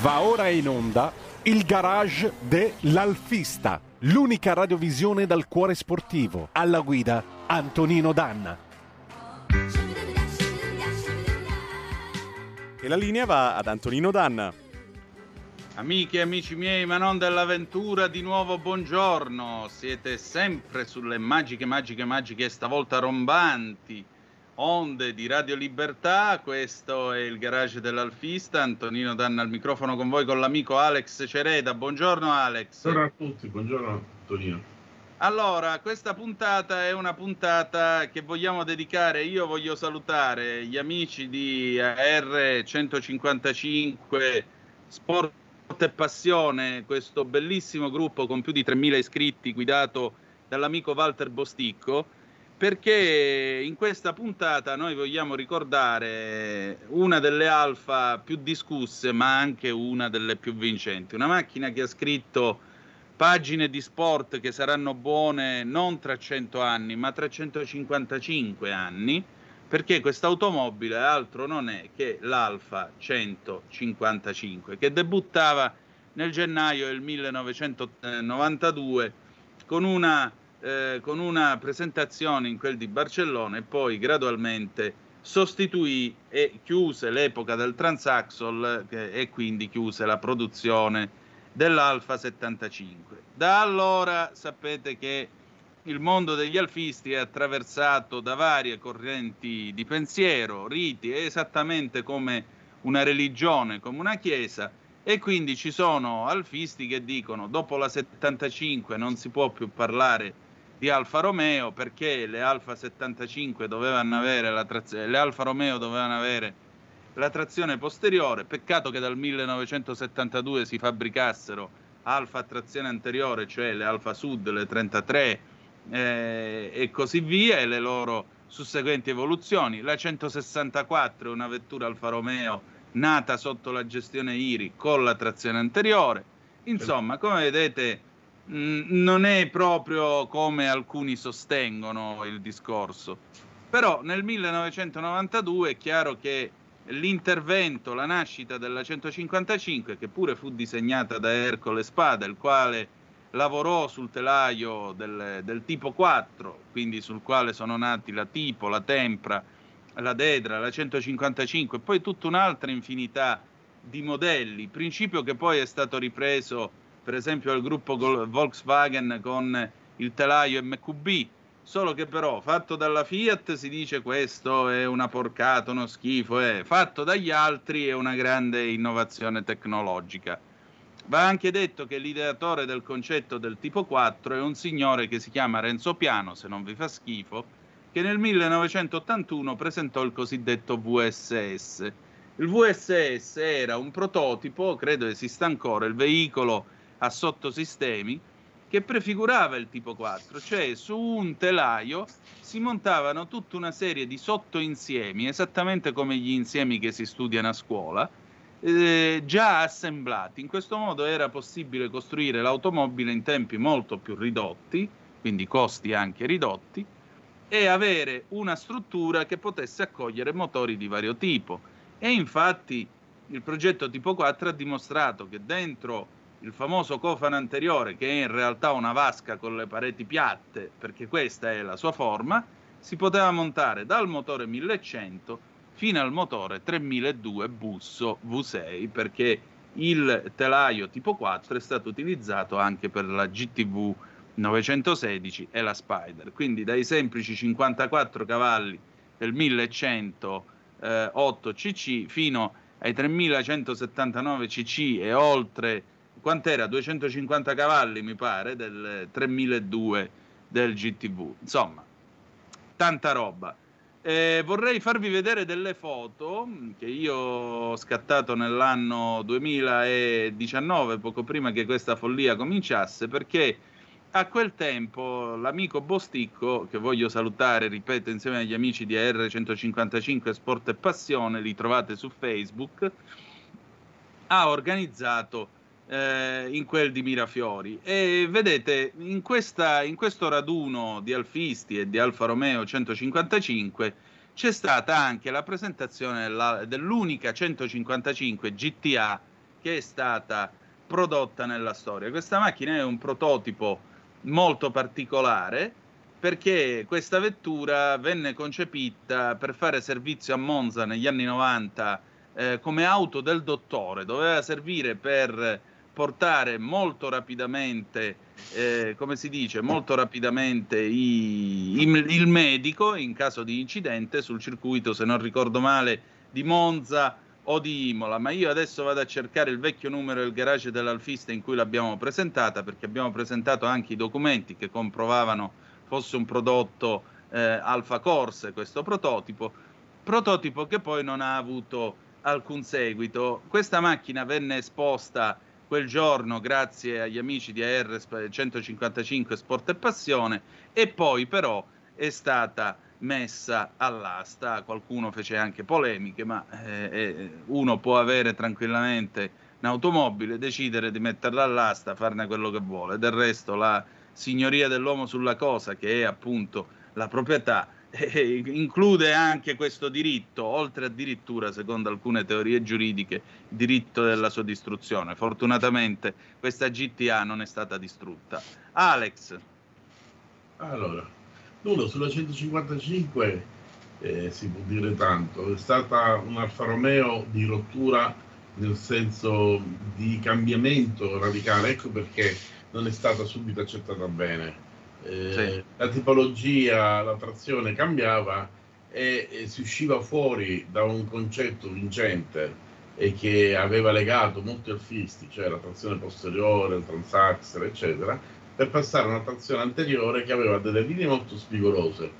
Va 0.00 0.20
ora 0.20 0.46
in 0.48 0.68
onda 0.68 1.12
il 1.42 1.64
garage 1.64 2.32
dell'Alfista, 2.38 3.80
l'unica 4.00 4.52
radiovisione 4.52 5.26
dal 5.26 5.48
cuore 5.48 5.74
sportivo. 5.74 6.50
Alla 6.52 6.80
guida 6.80 7.24
Antonino 7.46 8.12
Danna. 8.12 8.56
E 12.80 12.86
la 12.86 12.94
linea 12.94 13.26
va 13.26 13.56
ad 13.56 13.66
Antonino 13.66 14.12
Danna. 14.12 14.52
Amiche 15.74 16.18
e 16.18 16.20
amici 16.20 16.54
miei, 16.54 16.86
ma 16.86 16.98
non 16.98 17.18
dell'avventura, 17.18 18.06
di 18.06 18.22
nuovo 18.22 18.56
buongiorno. 18.58 19.66
Siete 19.68 20.16
sempre 20.16 20.86
sulle 20.86 21.18
magiche, 21.18 21.64
magiche, 21.64 22.04
magiche 22.04 22.44
e 22.44 22.48
stavolta 22.48 23.00
rombanti 23.00 24.04
onde 24.60 25.14
di 25.14 25.26
Radio 25.26 25.54
Libertà. 25.54 26.40
Questo 26.42 27.12
è 27.12 27.20
il 27.20 27.38
garage 27.38 27.80
dell'Alfista. 27.80 28.60
Antonino 28.62 29.14
Danna 29.14 29.42
al 29.42 29.48
microfono 29.48 29.94
con 29.96 30.08
voi 30.08 30.24
con 30.24 30.40
l'amico 30.40 30.78
Alex 30.78 31.28
Cereda. 31.28 31.74
Buongiorno 31.74 32.28
Alex. 32.30 32.82
Buongiorno 32.82 33.06
a 33.06 33.12
tutti, 33.16 33.46
buongiorno 33.48 34.04
Antonino. 34.20 34.76
Allora, 35.18 35.78
questa 35.80 36.14
puntata 36.14 36.86
è 36.86 36.92
una 36.92 37.12
puntata 37.14 38.08
che 38.08 38.22
vogliamo 38.22 38.64
dedicare. 38.64 39.22
Io 39.24 39.46
voglio 39.46 39.76
salutare 39.76 40.66
gli 40.66 40.76
amici 40.76 41.28
di 41.28 41.76
AR155 41.76 44.44
Sport 44.86 45.32
e 45.76 45.88
Passione, 45.90 46.84
questo 46.86 47.24
bellissimo 47.24 47.90
gruppo 47.90 48.26
con 48.26 48.42
più 48.42 48.50
di 48.52 48.64
3.000 48.66 48.96
iscritti 48.96 49.52
guidato 49.52 50.14
dall'amico 50.48 50.92
Walter 50.92 51.30
Bosticco 51.30 52.06
perché 52.58 53.62
in 53.64 53.76
questa 53.76 54.12
puntata 54.12 54.74
noi 54.74 54.96
vogliamo 54.96 55.36
ricordare 55.36 56.80
una 56.88 57.20
delle 57.20 57.46
alfa 57.46 58.18
più 58.18 58.36
discusse, 58.42 59.12
ma 59.12 59.38
anche 59.38 59.70
una 59.70 60.08
delle 60.08 60.34
più 60.34 60.54
vincenti. 60.54 61.14
Una 61.14 61.28
macchina 61.28 61.70
che 61.70 61.82
ha 61.82 61.86
scritto 61.86 62.58
pagine 63.14 63.70
di 63.70 63.80
sport 63.80 64.40
che 64.40 64.50
saranno 64.50 64.92
buone 64.92 65.62
non 65.62 66.00
tra 66.00 66.18
100 66.18 66.60
anni, 66.60 66.96
ma 66.96 67.12
tra 67.12 67.28
155 67.28 68.72
anni, 68.72 69.22
perché 69.68 70.00
questa 70.00 70.26
automobile 70.26 70.96
altro 70.96 71.46
non 71.46 71.68
è 71.68 71.90
che 71.94 72.18
l'Alfa 72.22 72.90
155, 72.98 74.78
che 74.78 74.92
debuttava 74.92 75.72
nel 76.14 76.32
gennaio 76.32 76.86
del 76.86 77.02
1992 77.02 79.12
con 79.64 79.84
una 79.84 80.32
eh, 80.60 80.98
con 81.02 81.18
una 81.18 81.56
presentazione 81.58 82.48
in 82.48 82.58
quel 82.58 82.76
di 82.76 82.88
Barcellona 82.88 83.58
e 83.58 83.62
poi 83.62 83.98
gradualmente 83.98 85.06
sostituì 85.20 86.14
e 86.28 86.60
chiuse 86.64 87.10
l'epoca 87.10 87.54
del 87.54 87.74
Transaxle 87.74 88.86
eh, 88.88 89.10
e 89.12 89.30
quindi 89.30 89.68
chiuse 89.68 90.06
la 90.06 90.18
produzione 90.18 91.08
dell'Alfa 91.52 92.16
75. 92.16 93.22
Da 93.34 93.60
allora 93.60 94.30
sapete 94.32 94.96
che 94.98 95.28
il 95.82 96.00
mondo 96.00 96.34
degli 96.34 96.56
alfisti 96.56 97.12
è 97.12 97.16
attraversato 97.16 98.20
da 98.20 98.34
varie 98.34 98.78
correnti 98.78 99.72
di 99.74 99.84
pensiero, 99.84 100.66
riti, 100.66 101.12
esattamente 101.12 102.02
come 102.02 102.56
una 102.82 103.02
religione, 103.02 103.80
come 103.80 103.98
una 103.98 104.16
chiesa, 104.16 104.70
e 105.02 105.18
quindi 105.18 105.56
ci 105.56 105.70
sono 105.70 106.26
alfisti 106.26 106.86
che 106.86 107.04
dicono 107.04 107.46
dopo 107.46 107.76
la 107.78 107.88
75 107.88 108.96
non 108.98 109.16
si 109.16 109.30
può 109.30 109.48
più 109.50 109.70
parlare 109.72 110.46
di 110.78 110.88
Alfa 110.88 111.20
Romeo 111.20 111.72
perché 111.72 112.26
le 112.26 112.40
Alfa 112.40 112.74
75 112.76 113.66
dovevano 113.66 114.16
avere 114.16 114.50
la 114.50 114.64
trazione, 114.64 115.06
le 115.06 115.18
Alfa 115.18 115.42
Romeo 115.42 115.78
dovevano 115.78 116.16
avere 116.16 116.66
la 117.14 117.30
trazione 117.30 117.78
posteriore, 117.78 118.44
peccato 118.44 118.90
che 118.90 119.00
dal 119.00 119.16
1972 119.16 120.64
si 120.64 120.78
fabbricassero 120.78 121.86
Alfa 122.04 122.44
trazione 122.44 122.88
anteriore, 122.88 123.46
cioè 123.46 123.74
le 123.74 123.84
Alfa 123.84 124.14
Sud, 124.14 124.48
le 124.48 124.66
33 124.66 125.40
eh, 125.90 126.70
e 126.72 126.90
così 126.90 127.20
via, 127.20 127.58
e 127.58 127.66
le 127.66 127.80
loro 127.80 128.24
susseguenti 128.46 129.10
evoluzioni. 129.10 129.80
La 129.80 129.96
164 129.96 131.28
è 131.28 131.32
una 131.32 131.48
vettura 131.48 131.86
Alfa 131.86 132.08
Romeo 132.08 132.62
nata 132.92 133.36
sotto 133.36 133.72
la 133.72 133.86
gestione 133.86 134.36
IRI 134.36 134.72
con 134.76 135.04
la 135.04 135.16
trazione 135.16 135.58
anteriore. 135.58 136.24
Insomma, 136.64 137.18
come 137.18 137.42
vedete, 137.42 138.00
non 138.48 139.24
è 139.24 139.48
proprio 139.48 140.26
come 140.26 140.68
alcuni 140.68 141.16
sostengono 141.16 142.24
il 142.24 142.40
discorso. 142.40 143.18
Però 143.68 144.00
nel 144.02 144.24
1992 144.24 145.70
è 145.70 145.76
chiaro 145.76 146.16
che 146.16 146.50
l'intervento, 146.86 147.92
la 147.92 148.06
nascita 148.06 148.56
della 148.56 148.82
155, 148.82 149.98
che 149.98 150.08
pure 150.08 150.34
fu 150.34 150.50
disegnata 150.50 151.18
da 151.18 151.30
Ercole 151.30 151.82
Spada, 151.82 152.24
il 152.24 152.36
quale 152.38 152.88
lavorò 153.32 153.88
sul 153.88 154.10
telaio 154.10 154.92
del, 154.96 155.42
del, 155.44 155.64
tipo 155.66 155.92
4, 155.92 156.60
quindi 156.72 157.02
sul 157.02 157.22
quale 157.22 157.52
sono 157.52 157.76
nati 157.76 158.12
la 158.12 158.24
tipo, 158.24 158.68
la 158.68 158.80
tempra, 158.80 159.44
la 159.94 160.12
dedra, 160.14 160.58
la 160.58 160.70
155 160.70 161.76
e 161.76 161.80
poi 161.80 162.00
tutta 162.00 162.26
un'altra 162.26 162.70
infinità 162.70 163.42
di 163.82 164.00
modelli, 164.00 164.68
principio 164.68 165.22
che 165.22 165.34
poi 165.34 165.58
è 165.58 165.66
stato 165.66 165.98
ripreso 165.98 166.70
per 167.08 167.16
esempio 167.16 167.52
al 167.52 167.62
gruppo 167.62 167.96
Volkswagen 168.26 169.20
con 169.22 169.70
il 169.96 170.12
telaio 170.12 170.62
MQB, 170.62 171.26
solo 171.62 171.94
che 171.94 172.04
però 172.04 172.42
fatto 172.42 172.76
dalla 172.76 173.02
Fiat 173.02 173.54
si 173.54 173.70
dice 173.70 174.02
questo 174.02 174.68
è 174.68 174.84
una 174.84 175.08
porcata, 175.08 175.70
uno 175.70 175.86
schifo, 175.86 176.38
è 176.38 176.64
fatto 176.64 177.04
dagli 177.04 177.30
altri 177.30 177.86
è 177.86 177.92
una 177.92 178.14
grande 178.14 178.66
innovazione 178.66 179.42
tecnologica. 179.42 180.38
Va 181.06 181.26
anche 181.26 181.50
detto 181.50 181.86
che 181.86 181.96
l'ideatore 181.96 182.66
del 182.66 182.82
concetto 182.82 183.38
del 183.38 183.56
tipo 183.58 183.86
4 183.86 184.34
è 184.34 184.40
un 184.42 184.54
signore 184.54 185.08
che 185.08 185.18
si 185.18 185.30
chiama 185.30 185.60
Renzo 185.60 185.94
Piano, 185.94 186.34
se 186.34 186.46
non 186.46 186.62
vi 186.62 186.74
fa 186.74 186.88
schifo, 186.88 187.42
che 187.90 188.02
nel 188.02 188.18
1981 188.18 189.56
presentò 189.56 190.02
il 190.02 190.12
cosiddetto 190.12 190.78
VSS. 190.78 191.90
Il 192.36 192.48
VSS 192.48 193.38
era 193.38 193.78
un 193.78 193.90
prototipo, 193.90 194.76
credo 194.76 195.06
esista 195.06 195.46
ancora, 195.46 195.86
il 195.86 195.94
veicolo 195.94 196.76
a 196.98 197.10
sottosistemi 197.10 198.20
che 198.68 198.82
prefigurava 198.82 199.56
il 199.56 199.68
tipo 199.68 199.94
4, 199.94 200.40
cioè 200.42 200.74
su 200.74 200.98
un 200.98 201.36
telaio 201.36 202.06
si 202.38 202.60
montavano 202.60 203.26
tutta 203.26 203.56
una 203.56 203.72
serie 203.72 204.06
di 204.06 204.18
sottoinsiemi, 204.18 205.26
esattamente 205.26 205.92
come 205.92 206.16
gli 206.16 206.30
insiemi 206.30 206.78
che 206.78 206.92
si 206.92 207.04
studiano 207.06 207.48
a 207.48 207.52
scuola, 207.52 208.10
eh, 208.60 209.22
già 209.24 209.60
assemblati. 209.62 210.40
In 210.40 210.48
questo 210.48 210.76
modo 210.76 211.04
era 211.04 211.30
possibile 211.30 211.88
costruire 211.88 212.42
l'automobile 212.42 213.12
in 213.12 213.22
tempi 213.22 213.56
molto 213.56 213.98
più 214.00 214.14
ridotti, 214.14 214.90
quindi 215.20 215.46
costi 215.46 215.92
anche 215.94 216.26
ridotti, 216.26 216.86
e 217.48 217.66
avere 217.66 218.26
una 218.28 218.56
struttura 218.56 219.24
che 219.24 219.38
potesse 219.38 219.82
accogliere 219.82 220.32
motori 220.32 220.76
di 220.76 220.86
vario 220.86 221.16
tipo. 221.16 221.62
E 221.98 222.12
infatti 222.12 222.94
il 223.26 223.42
progetto 223.42 223.88
tipo 223.90 224.14
4 224.14 224.50
ha 224.50 224.52
dimostrato 224.52 225.28
che 225.28 225.44
dentro 225.44 226.12
il 226.40 226.52
famoso 226.52 226.98
cofano 226.98 227.36
anteriore, 227.36 227.96
che 227.96 228.08
è 228.08 228.22
in 228.22 228.30
realtà 228.30 228.72
una 228.72 228.92
vasca 228.92 229.36
con 229.36 229.56
le 229.56 229.66
pareti 229.66 230.04
piatte, 230.04 230.70
perché 230.78 231.08
questa 231.08 231.52
è 231.52 231.62
la 231.62 231.76
sua 231.76 231.92
forma, 231.92 232.44
si 232.78 232.96
poteva 232.96 233.30
montare 233.32 233.86
dal 233.86 234.06
motore 234.06 234.46
1100 234.46 235.56
fino 235.72 236.00
al 236.00 236.12
motore 236.12 236.62
3002 236.62 237.48
busso 237.48 238.18
V6, 238.26 238.88
perché 238.88 239.40
il 239.74 240.32
telaio 240.34 240.88
tipo 240.88 241.14
4 241.14 241.56
è 241.56 241.60
stato 241.60 241.88
utilizzato 241.88 242.58
anche 242.58 242.88
per 242.88 243.04
la 243.04 243.26
GTV 243.26 243.94
916 244.34 245.48
e 245.50 245.60
la 245.60 245.74
Spider. 245.74 246.32
Quindi 246.32 246.64
dai 246.64 246.84
semplici 246.84 247.34
54 247.34 248.24
cavalli 248.24 248.78
del 249.18 249.32
1108 249.32 251.52
cc 251.52 252.06
fino 252.06 252.54
ai 252.78 252.92
3179 252.92 254.46
cc 254.46 254.78
e 255.00 255.12
oltre 255.12 255.82
quant'era? 256.20 256.66
250 256.66 257.54
cavalli 257.54 258.02
mi 258.02 258.14
pare 258.14 258.56
del 258.56 259.08
3002 259.10 260.10
del 260.48 260.74
GTV. 260.74 261.34
Insomma, 261.40 261.84
tanta 262.76 263.12
roba. 263.12 263.54
Eh, 264.00 264.42
vorrei 264.46 264.80
farvi 264.80 265.08
vedere 265.08 265.44
delle 265.44 265.74
foto 265.74 266.48
che 266.78 266.86
io 266.86 267.14
ho 267.14 267.76
scattato 267.76 268.34
nell'anno 268.34 269.22
2019, 269.22 270.98
poco 270.98 271.24
prima 271.24 271.50
che 271.50 271.66
questa 271.66 271.96
follia 271.96 272.36
cominciasse, 272.36 273.08
perché 273.08 273.58
a 274.12 274.26
quel 274.26 274.54
tempo 274.54 275.36
l'amico 275.36 275.82
Bosticco, 275.82 276.66
che 276.70 276.78
voglio 276.78 277.10
salutare, 277.10 277.68
ripeto, 277.68 278.08
insieme 278.08 278.38
agli 278.38 278.54
amici 278.54 278.86
di 278.86 278.94
AR155 278.94 280.30
Sport 280.30 280.68
e 280.68 280.74
Passione, 280.74 281.42
li 281.42 281.54
trovate 281.54 281.94
su 281.94 282.08
Facebook, 282.08 282.90
ha 284.28 284.48
organizzato 284.48 285.48
eh, 285.88 286.48
in 286.50 286.64
quel 286.64 286.92
di 286.92 287.02
Mirafiori. 287.02 287.80
E 287.82 288.28
vedete, 288.30 288.92
in, 288.98 289.22
questa, 289.22 289.82
in 289.82 289.96
questo 289.96 290.28
raduno 290.28 291.00
di 291.00 291.12
alfisti 291.12 291.78
e 291.78 291.88
di 291.88 291.98
Alfa 291.98 292.26
Romeo 292.26 292.64
155 292.64 293.94
c'è 294.34 294.52
stata 294.52 294.96
anche 294.96 295.30
la 295.30 295.42
presentazione 295.42 296.22
della, 296.22 296.64
dell'unica 296.64 297.32
155 297.32 298.54
GTA 298.54 299.20
che 299.60 299.78
è 299.78 299.80
stata 299.80 300.50
prodotta 300.86 301.44
nella 301.46 301.74
storia. 301.74 302.10
Questa 302.10 302.38
macchina 302.38 302.76
è 302.76 302.84
un 302.84 302.98
prototipo 302.98 303.80
molto 304.22 304.70
particolare 304.70 305.72
perché 306.20 306.84
questa 306.86 307.18
vettura 307.20 307.96
venne 307.96 308.34
concepita 308.34 309.36
per 309.36 309.54
fare 309.54 309.80
servizio 309.80 310.34
a 310.34 310.36
Monza 310.36 310.84
negli 310.84 311.06
anni 311.06 311.24
90 311.24 312.02
eh, 312.34 312.58
come 312.60 312.84
auto 312.84 313.20
del 313.20 313.42
dottore, 313.42 314.04
doveva 314.04 314.40
servire 314.42 314.94
per 314.94 315.60
portare 315.98 316.58
molto 316.58 317.08
rapidamente, 317.08 318.14
eh, 318.52 318.94
come 318.96 319.16
si 319.16 319.28
dice, 319.28 319.60
molto 319.60 319.96
rapidamente 319.96 320.80
i, 320.80 321.80
il, 321.80 322.04
il 322.10 322.28
medico 322.28 322.94
in 322.94 323.14
caso 323.14 323.42
di 323.42 323.58
incidente 323.58 324.22
sul 324.22 324.38
circuito, 324.38 324.92
se 324.92 325.04
non 325.04 325.20
ricordo 325.20 325.58
male, 325.58 326.00
di 326.30 326.44
Monza 326.44 327.18
o 327.42 327.58
di 327.58 327.88
Imola, 327.88 328.18
ma 328.18 328.30
io 328.30 328.48
adesso 328.48 328.84
vado 328.84 329.00
a 329.00 329.06
cercare 329.06 329.50
il 329.50 329.58
vecchio 329.58 329.88
numero 329.88 330.20
del 330.20 330.32
garage 330.32 330.70
dell'Alfista 330.70 331.32
in 331.32 331.42
cui 331.42 331.56
l'abbiamo 331.56 331.96
presentata, 331.96 332.62
perché 332.62 332.86
abbiamo 332.86 333.10
presentato 333.10 333.66
anche 333.66 333.94
i 333.94 333.96
documenti 333.96 334.54
che 334.54 334.70
comprovavano 334.70 335.50
fosse 335.88 336.14
un 336.14 336.24
prodotto 336.24 337.02
eh, 337.30 337.40
Alfa 337.40 337.98
Corse, 337.98 338.52
questo 338.52 338.84
prototipo, 338.84 339.50
prototipo 340.04 340.64
che 340.68 340.78
poi 340.78 341.02
non 341.02 341.20
ha 341.20 341.36
avuto 341.36 341.96
alcun 342.20 342.62
seguito. 342.62 343.42
Questa 343.48 343.80
macchina 343.80 344.22
venne 344.22 344.58
esposta 344.58 345.40
quel 345.68 345.86
giorno 345.86 346.40
grazie 346.40 347.02
agli 347.02 347.18
amici 347.18 347.52
di 347.52 347.62
AR 347.62 348.00
155 348.30 349.36
Sport 349.36 349.68
e 349.68 349.74
Passione 349.74 350.40
e 350.72 350.88
poi 350.88 351.26
però 351.26 351.62
è 351.94 352.08
stata 352.08 352.78
messa 353.00 353.72
all'asta. 353.76 354.62
Qualcuno 354.62 355.12
fece 355.12 355.36
anche 355.36 355.64
polemiche, 355.64 356.24
ma 356.24 356.44
eh, 356.64 356.88
eh, 356.90 357.30
uno 357.46 357.78
può 357.78 357.98
avere 357.98 358.34
tranquillamente 358.34 359.30
un'automobile, 359.60 360.38
decidere 360.38 360.90
di 360.90 361.00
metterla 361.00 361.42
all'asta, 361.42 361.94
farne 361.94 362.26
quello 362.26 362.50
che 362.50 362.60
vuole. 362.60 362.98
Del 362.98 363.12
resto 363.12 363.54
la 363.54 363.84
signoria 364.12 364.68
dell'uomo 364.68 365.04
sulla 365.04 365.36
cosa, 365.36 365.76
che 365.76 366.00
è 366.00 366.04
appunto 366.04 366.68
la 366.94 367.08
proprietà, 367.08 367.68
eh, 367.90 368.42
include 368.46 369.12
anche 369.12 369.54
questo 369.56 369.88
diritto, 369.88 370.44
oltre 370.44 370.86
addirittura, 370.86 371.52
secondo 371.52 371.88
alcune 371.88 372.24
teorie 372.24 372.62
giuridiche, 372.62 373.14
il 373.14 373.56
diritto 373.56 374.04
della 374.04 374.30
sua 374.30 374.42
distruzione. 374.42 375.14
Fortunatamente 375.14 376.14
questa 376.38 376.68
GTA 376.68 377.24
non 377.24 377.40
è 377.40 377.46
stata 377.46 377.78
distrutta. 377.78 378.42
Alex. 378.72 379.38
Allora, 380.58 381.06
Nuno, 381.62 381.86
sulla 381.86 382.08
155 382.08 383.44
eh, 384.00 384.30
si 384.30 384.48
può 384.48 384.60
dire 384.66 384.94
tanto, 384.94 385.52
è 385.52 385.56
stata 385.56 386.14
un 386.16 386.36
Alfa 386.36 386.64
Romeo 386.64 387.26
di 387.30 387.44
rottura 387.44 388.14
nel 388.54 388.76
senso 388.76 389.62
di 389.96 390.18
cambiamento 390.20 391.18
radicale, 391.18 391.70
ecco 391.70 391.90
perché 391.90 392.36
non 392.72 392.86
è 392.86 392.90
stata 392.90 393.24
subito 393.24 393.60
accettata 393.60 394.06
bene. 394.06 394.66
Eh, 395.08 395.32
sì. 395.32 395.62
La 395.78 395.88
tipologia, 395.88 397.02
la 397.02 397.16
trazione 397.16 397.72
cambiava 397.72 398.48
e, 398.90 399.28
e, 399.30 399.46
si 399.46 399.62
usciva 399.62 400.00
fuori 400.00 400.66
da 400.70 400.82
un 400.82 401.08
concetto 401.08 401.70
vincente 401.70 402.66
e 402.94 403.14
che 403.14 403.56
aveva 403.56 403.90
legato 403.90 404.42
molti 404.42 404.70
alfisti, 404.70 405.28
cioè 405.30 405.48
la 405.48 405.58
trazione 405.58 405.96
posteriore, 405.96 406.76
il 406.76 406.86
transaxle, 406.86 407.66
eccetera, 407.66 408.20
per 408.54 408.70
passare 408.70 409.04
a 409.06 409.08
una 409.08 409.20
trazione 409.20 409.62
anteriore 409.62 410.24
che 410.24 410.32
aveva 410.32 410.58
delle 410.58 410.82
linee 410.82 411.06
molto 411.06 411.36
spigolose, 411.36 412.10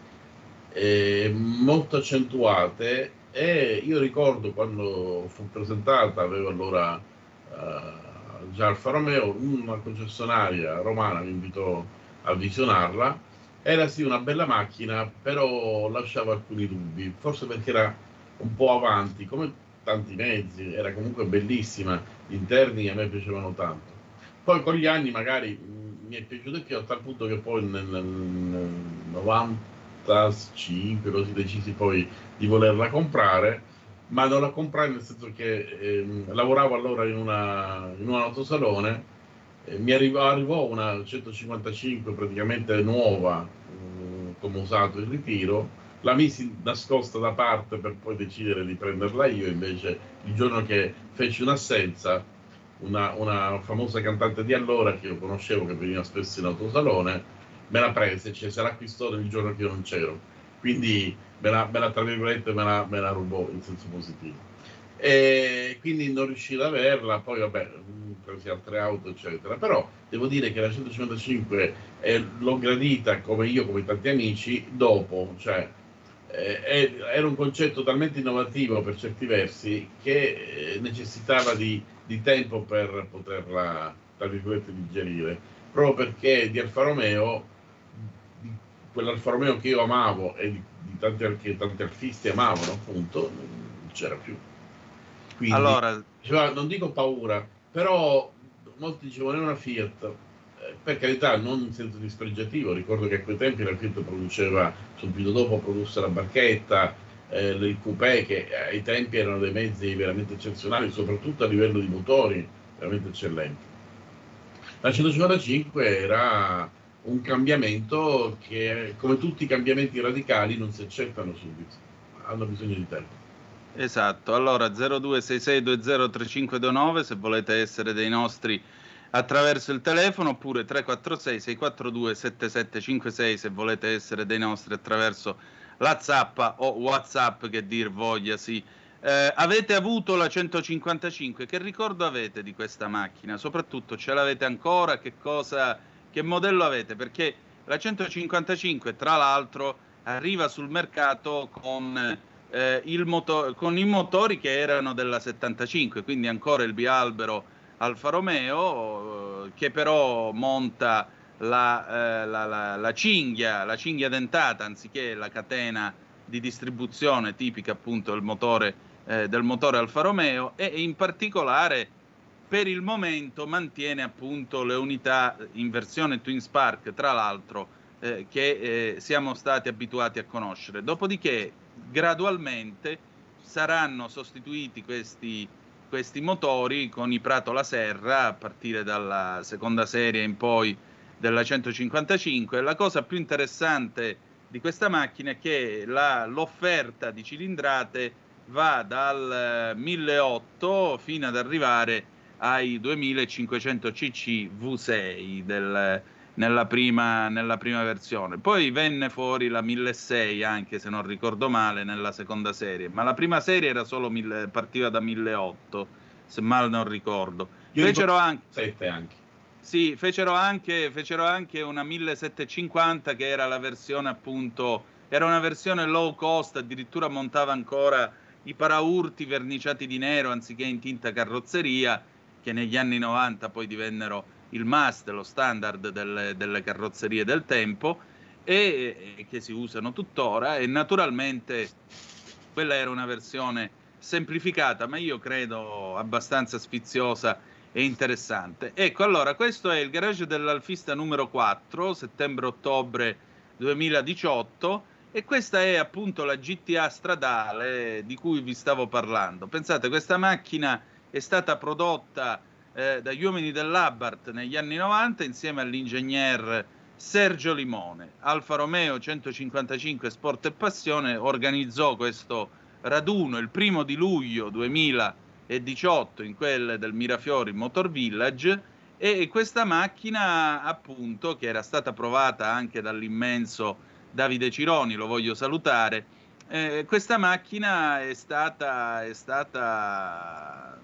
eh, 0.73 1.31
molto 1.35 1.97
accentuate 1.97 3.13
e 3.33 3.83
io 3.85 3.99
ricordo 3.99 4.53
quando 4.53 5.27
fu 5.29 5.51
presentata, 5.51 6.23
avevo 6.23 6.49
allora 6.49 6.95
uh, 6.95 8.53
già 8.53 8.69
Alfa 8.69 8.91
Romeo, 8.91 9.35
una 9.39 9.77
concessionaria 9.77 10.81
romana 10.81 11.21
mi 11.21 11.31
invitò 11.31 11.85
a 12.29 12.35
visionarla, 12.35 13.19
era 13.63 13.89
sì 13.89 14.03
una 14.03 14.19
bella 14.19 14.47
macchina, 14.47 15.11
però 15.23 15.89
lasciava 15.89 16.33
alcuni 16.33 16.69
dubbi, 16.69 17.13
forse 17.19 17.47
perché 17.47 17.71
era 17.71 17.95
un 18.39 18.55
po' 18.55 18.77
avanti, 18.77 19.27
come 19.27 19.53
tanti 19.83 20.15
mezzi, 20.15 20.75
era 20.75 20.93
comunque 20.93 21.25
bellissima, 21.25 22.01
gli 22.27 22.35
interni 22.35 22.89
a 22.89 22.95
me 22.95 23.09
piacevano 23.09 23.53
tanto. 23.55 23.97
Poi 24.45 24.63
con 24.63 24.75
gli 24.75 24.87
anni 24.87 25.11
magari 25.11 25.59
mi 26.09 26.17
è 26.17 26.23
piaciuto 26.23 26.63
più 26.63 26.77
a 26.77 26.83
tal 26.83 27.01
punto 27.01 27.27
che 27.27 27.37
poi 27.37 27.65
nel, 27.65 27.85
nel 27.85 28.71
95 29.11 31.11
così 31.11 31.33
decisi 31.33 31.73
poi 31.73 32.09
di 32.37 32.47
volerla 32.47 32.89
comprare 32.89 33.63
ma 34.09 34.27
non 34.27 34.41
la 34.41 34.51
comprai 34.51 34.91
nel 34.91 35.03
senso 35.03 35.31
che 35.35 35.69
eh, 35.79 36.25
lavoravo 36.29 36.75
allora 36.75 37.05
in, 37.05 37.17
una, 37.17 37.93
in 37.99 38.09
un 38.09 38.15
autosalone 38.15 39.17
mi 39.77 39.93
arrivò, 39.93 40.29
arrivò, 40.29 40.65
una 40.67 41.03
155 41.05 42.13
praticamente 42.13 42.77
nuova 42.83 43.47
eh, 43.47 44.35
come 44.41 44.59
usato 44.59 44.99
in 45.01 45.11
ritiro 45.11 45.87
la 46.03 46.15
misi 46.15 46.55
nascosta 46.63 47.19
da 47.19 47.33
parte 47.33 47.77
per 47.79 47.97
poi 47.97 48.17
decidere 48.17 48.65
di 48.65 48.75
prenderla 48.75 49.27
io 49.27 49.47
invece 49.47 49.99
il 50.25 50.35
giorno 50.35 50.65
che 50.65 50.95
feci 51.13 51.43
un'assenza 51.43 52.25
una, 52.81 53.13
una, 53.15 53.61
famosa 53.61 54.01
cantante 54.01 54.45
di 54.45 54.55
allora 54.55 54.95
che 54.95 55.09
io 55.09 55.19
conoscevo, 55.19 55.67
che 55.67 55.75
veniva 55.75 56.05
spesso 56.05 56.41
in 56.41 56.47
autosalone, 56.47 57.23
me 57.69 57.81
la 57.81 57.91
prese, 57.91 58.33
cioè 58.33 58.51
se 58.51 58.63
l'acquistò 58.63 59.13
il 59.15 59.29
giorno 59.29 59.55
che 59.55 59.63
io 59.63 59.69
non 59.69 59.83
c'ero. 59.83 60.19
Quindi 60.61 61.15
me 61.39 61.51
la, 61.51 61.69
me 61.71 61.79
la 61.79 61.91
tra 61.91 62.03
virgolette, 62.03 62.53
me 62.53 62.65
la, 62.65 62.87
me 62.89 63.01
la 63.01 63.11
rubò 63.11 63.49
in 63.51 63.63
senso 63.63 63.87
positivo. 63.91 64.47
E 64.97 65.79
quindi 65.81 66.13
non 66.13 66.27
riuscì 66.27 66.55
ad 66.55 66.63
averla, 66.63 67.21
poi 67.21 67.41
vabbè, 67.41 67.71
presi 68.33 68.49
altre 68.49 68.79
auto, 68.79 69.09
eccetera. 69.09 69.57
Però 69.57 69.89
devo 70.09 70.27
dire 70.27 70.53
che 70.53 70.61
la 70.61 70.71
155 70.71 71.75
eh, 72.01 72.25
l'ho 72.39 72.59
gradita 72.59 73.21
come 73.21 73.47
io, 73.49 73.67
come 73.67 73.85
tanti 73.85 74.09
amici, 74.09 74.67
dopo, 74.71 75.35
cioè 75.39 75.69
eh, 76.31 76.95
era 77.13 77.27
un 77.27 77.35
concetto 77.37 77.83
talmente 77.83 78.19
innovativo 78.19 78.83
per 78.83 78.97
certi 78.97 79.27
versi 79.27 79.89
che 80.03 80.75
eh, 80.75 80.81
necessitava 80.81 81.55
di 81.55 81.83
di 82.09 82.23
tempo 82.23 82.63
per 82.63 83.07
poterla, 83.11 83.95
tra 84.17 84.27
virgolette, 84.27 84.73
digerire, 84.75 85.39
proprio 85.71 86.07
perché 86.07 86.51
di 86.51 86.59
Alfa 86.59 86.83
Romeo, 86.85 87.45
di 88.41 88.51
quell'Alfa 88.95 89.31
Romeo 89.33 89.59
che 89.59 89.69
io 89.69 89.83
amavo 89.83 90.35
e 90.37 90.53
di, 90.53 90.63
di 90.81 90.99
tanti, 90.99 91.37
che 91.43 91.59
tanti 91.59 91.83
artisti 91.83 92.31
amavano, 92.31 92.73
appunto, 92.73 93.31
non 93.37 93.91
c'era 93.93 94.15
più. 94.15 94.35
Quindi, 95.37 95.55
allora... 95.55 96.03
diceva, 96.19 96.51
non 96.51 96.67
dico 96.67 96.91
paura, 96.91 97.47
però 97.71 98.31
molti 98.77 99.07
dicevano 99.07 99.39
è 99.39 99.43
una 99.43 99.55
Fiat, 99.55 100.05
eh, 100.05 100.75
per 100.83 100.99
carità, 100.99 101.37
non 101.37 101.61
in 101.61 101.73
senso 101.73 101.99
dispregiativo, 101.99 102.73
ricordo 102.73 103.07
che 103.09 103.17
a 103.17 103.21
quei 103.23 103.37
tempi 103.37 103.63
la 103.63 103.77
Fiat 103.77 104.01
produceva, 104.01 104.73
subito 104.97 105.33
dopo 105.33 105.59
produsse 105.59 106.01
la 106.01 106.09
barchetta, 106.09 106.95
eh, 107.31 107.51
il 107.51 107.79
coupé 107.83 108.25
che 108.25 108.49
ai 108.55 108.83
tempi 108.83 109.19
erano 109.19 109.39
dei 109.39 109.53
mezzi 109.53 109.95
veramente 109.95 110.35
eccezionali, 110.35 110.91
soprattutto 110.91 111.45
a 111.45 111.49
livello 111.49 111.79
di 111.79 111.89
motori 111.89 112.47
veramente 112.79 113.09
eccellenti. 113.09 113.65
La 114.81 114.93
155 114.93 115.99
era 115.99 116.71
un 117.03 117.21
cambiamento 117.21 118.37
che, 118.41 118.95
come 118.97 119.19
tutti 119.19 119.45
i 119.45 119.47
cambiamenti 119.47 120.01
radicali, 120.01 120.57
non 120.57 120.73
si 120.73 120.83
accettano 120.83 121.35
subito, 121.35 121.75
hanno 122.25 122.47
bisogno 122.47 122.75
di 122.75 122.87
tempo. 122.89 123.18
Esatto, 123.81 124.35
allora 124.35 124.67
0266203529 124.67 127.03
se 127.03 127.15
volete 127.15 127.61
essere 127.61 127.93
dei 127.93 128.09
nostri 128.09 128.61
attraverso 129.11 129.71
il 129.71 129.81
telefono 129.81 130.31
oppure 130.31 130.65
346 130.65 131.41
642 131.41 132.15
7756 132.17 133.39
se 133.39 133.49
volete 133.51 133.95
essere 133.95 134.27
dei 134.27 134.41
nostri 134.41 134.75
attraverso 134.75 135.39
la 135.77 135.97
zappa 136.01 136.57
o 136.59 136.73
WhatsApp 136.73 137.47
che 137.47 137.69
dir 137.69 137.93
voglia, 137.93 138.37
sì. 138.37 138.61
Eh, 139.01 139.33
avete 139.33 139.75
avuto 139.75 140.17
la 140.17 140.29
155, 140.29 141.47
che 141.47 141.59
ricordo 141.59 142.05
avete 142.05 142.43
di 142.43 142.53
questa 142.55 142.89
macchina? 142.89 143.37
Soprattutto 143.37 143.97
ce 143.97 144.13
l'avete 144.13 144.45
ancora? 144.45 144.99
Che 144.99 145.13
cosa, 145.23 145.79
che 146.11 146.23
modello 146.23 146.65
avete? 146.65 146.97
Perché 146.97 147.33
la 147.65 147.79
155, 147.79 148.97
tra 148.97 149.17
l'altro, 149.17 149.79
arriva 150.03 150.49
sul 150.49 150.69
mercato 150.69 151.49
con, 151.53 152.19
eh, 152.51 152.83
moto- 153.05 153.55
con 153.55 153.77
i 153.77 153.85
motori 153.85 154.39
che 154.39 154.59
erano 154.59 154.93
della 154.95 155.21
75, 155.21 156.03
quindi 156.03 156.27
ancora 156.27 156.63
il 156.63 156.73
bialbero 156.73 157.45
Alfa 157.79 158.11
Romeo, 158.11 159.47
eh, 159.47 159.51
che 159.55 159.71
però 159.71 160.33
monta 160.33 161.09
la, 161.39 162.23
eh, 162.23 162.27
la, 162.27 162.45
la, 162.47 162.77
la, 162.77 162.93
cinghia, 162.93 163.65
la 163.65 163.77
cinghia 163.77 164.09
dentata 164.09 164.65
anziché 164.65 165.15
la 165.15 165.29
catena 165.29 165.95
di 166.25 166.41
distribuzione 166.41 167.35
tipica 167.35 167.73
appunto 167.73 168.13
del 168.13 168.23
motore, 168.23 168.75
eh, 169.07 169.29
del 169.29 169.43
motore 169.43 169.79
Alfa 169.79 170.03
Romeo 170.03 170.53
e 170.57 170.67
in 170.67 170.95
particolare 170.95 171.89
per 172.49 172.67
il 172.67 172.81
momento 172.81 173.47
mantiene 173.47 174.03
appunto 174.03 174.65
le 174.65 174.75
unità 174.75 175.37
in 175.53 175.71
versione 175.71 176.23
Twin 176.23 176.41
Spark, 176.41 176.95
tra 176.95 177.13
l'altro, 177.13 177.69
eh, 178.01 178.27
che 178.29 178.95
eh, 178.97 179.01
siamo 179.01 179.35
stati 179.35 179.69
abituati 179.69 180.19
a 180.19 180.25
conoscere. 180.25 180.83
Dopodiché 180.83 181.53
gradualmente 181.91 182.99
saranno 183.41 184.09
sostituiti 184.09 184.83
questi 184.85 185.49
questi 185.89 186.21
motori 186.21 186.89
con 186.91 187.11
i 187.13 187.19
Prato 187.19 187.53
La 187.53 187.63
Serra 187.63 188.27
a 188.27 188.35
partire 188.35 188.85
dalla 188.85 189.41
seconda 189.43 189.87
serie 189.87 190.23
in 190.23 190.37
poi 190.37 190.77
della 191.17 191.43
155. 191.43 192.61
La 192.61 192.75
cosa 192.75 193.03
più 193.03 193.17
interessante 193.17 194.19
di 194.49 194.61
questa 194.61 194.89
macchina 194.89 195.31
è 195.31 195.39
che 195.39 195.85
la, 195.87 196.27
l'offerta 196.27 197.11
di 197.11 197.25
cilindrate 197.25 198.13
va 198.47 198.83
dal 198.87 199.73
1800 199.77 200.95
eh, 200.95 200.99
fino 201.03 201.27
ad 201.27 201.37
arrivare 201.37 202.17
ai 202.39 202.79
2500 202.81 203.91
cc 203.91 204.49
V6 204.59 205.43
del, 205.43 206.03
nella, 206.39 206.67
prima, 206.67 207.29
nella 207.29 207.57
prima 207.57 207.83
versione. 207.83 208.39
Poi 208.39 208.71
venne 208.71 209.11
fuori 209.11 209.49
la 209.49 209.61
1600 209.61 210.47
anche 210.47 210.79
se 210.79 210.89
non 210.89 211.07
ricordo 211.07 211.49
male 211.49 211.85
nella 211.85 212.13
seconda 212.13 212.53
serie, 212.53 212.89
ma 212.89 213.03
la 213.03 213.15
prima 213.15 213.41
serie 213.41 213.69
era 213.69 213.85
solo 213.85 214.09
mille, 214.09 214.49
partiva 214.49 214.89
da 214.89 215.01
1800 215.01 216.07
se 216.25 216.41
mal 216.41 216.71
non 216.71 216.85
ricordo. 216.87 217.49
Io 217.73 217.85
fecero 217.85 218.17
anche, 218.17 218.45
7 218.51 218.87
anche. 218.87 219.17
Sì, 219.61 219.97
fecero 219.97 220.33
anche, 220.33 220.91
fecero 220.91 221.25
anche 221.25 221.61
una 221.61 221.83
1750 221.83 223.15
che 223.17 223.27
era 223.27 223.47
la 223.47 223.59
versione 223.59 224.09
appunto, 224.09 224.85
era 225.09 225.27
una 225.27 225.41
versione 225.41 225.87
low 225.87 226.15
cost, 226.15 226.57
addirittura 226.57 227.09
montava 227.09 227.53
ancora 227.53 228.11
i 228.45 228.55
paraurti 228.55 229.25
verniciati 229.25 229.87
di 229.87 229.99
nero 229.99 230.31
anziché 230.31 230.65
in 230.65 230.79
tinta 230.79 231.13
carrozzeria, 231.13 232.03
che 232.41 232.53
negli 232.53 232.77
anni 232.77 232.99
90 232.99 233.49
poi 233.49 233.67
divennero 233.67 234.37
il 234.51 234.65
must, 234.65 235.09
lo 235.09 235.23
standard 235.23 235.89
delle, 235.89 236.37
delle 236.37 236.63
carrozzerie 236.63 237.25
del 237.25 237.45
tempo 237.45 237.99
e, 238.45 239.15
e 239.17 239.27
che 239.29 239.41
si 239.41 239.53
usano 239.53 239.93
tuttora 239.93 240.57
e 240.57 240.67
naturalmente 240.67 241.69
quella 242.53 242.75
era 242.75 242.91
una 242.91 243.07
versione 243.07 243.71
semplificata, 243.99 244.87
ma 244.87 244.97
io 244.97 245.19
credo 245.19 245.97
abbastanza 245.97 246.59
sfiziosa 246.59 247.39
e 247.73 247.83
interessante. 247.85 248.73
Ecco, 248.75 249.05
allora, 249.05 249.35
questo 249.35 249.71
è 249.71 249.79
il 249.79 249.91
garage 249.91 250.27
dell'Alfista 250.27 250.95
numero 250.95 251.29
4, 251.29 251.95
settembre-ottobre 251.95 253.17
2018, 253.59 254.83
e 255.13 255.25
questa 255.25 255.63
è 255.63 255.77
appunto 255.77 256.25
la 256.25 256.37
GTA 256.37 256.89
stradale 256.89 258.03
di 258.05 258.15
cui 258.15 258.41
vi 258.41 258.55
stavo 258.55 258.87
parlando. 258.87 259.47
Pensate, 259.47 259.89
questa 259.89 260.17
macchina 260.17 260.81
è 261.11 261.19
stata 261.19 261.57
prodotta 261.57 262.41
eh, 262.79 263.03
dagli 263.03 263.25
uomini 263.25 263.51
dell'Abarth 263.51 264.31
negli 264.31 264.57
anni 264.57 264.77
90 264.77 265.25
insieme 265.25 265.63
all'ingegner 265.63 266.65
Sergio 266.95 267.53
Limone. 267.53 268.13
Alfa 268.21 268.55
Romeo 268.55 269.01
155 269.01 270.09
Sport 270.09 270.47
e 270.47 270.53
Passione 270.53 271.17
organizzò 271.17 271.97
questo 271.97 272.51
raduno 272.83 273.39
il 273.39 273.49
primo 273.49 273.83
di 273.83 273.97
luglio 273.97 274.49
2018 274.51 276.23
in 276.23 276.37
quelle 276.37 276.79
del 276.79 276.93
Mirafiori 276.93 277.53
Motor 277.53 277.91
Village 277.91 278.63
e 278.97 279.27
questa 279.27 279.65
macchina 279.65 280.63
appunto 280.63 281.35
che 281.35 281.49
era 281.49 281.63
stata 281.63 281.93
provata 281.93 282.53
anche 282.53 282.81
dall'immenso 282.81 283.77
Davide 284.13 284.53
Cironi, 284.53 284.95
lo 284.95 285.09
voglio 285.09 285.35
salutare, 285.35 286.05
eh, 286.47 286.85
questa 286.87 287.19
macchina 287.19 288.03
è 288.03 288.15
stata, 288.15 289.05
è 289.05 289.13
stata 289.15 290.79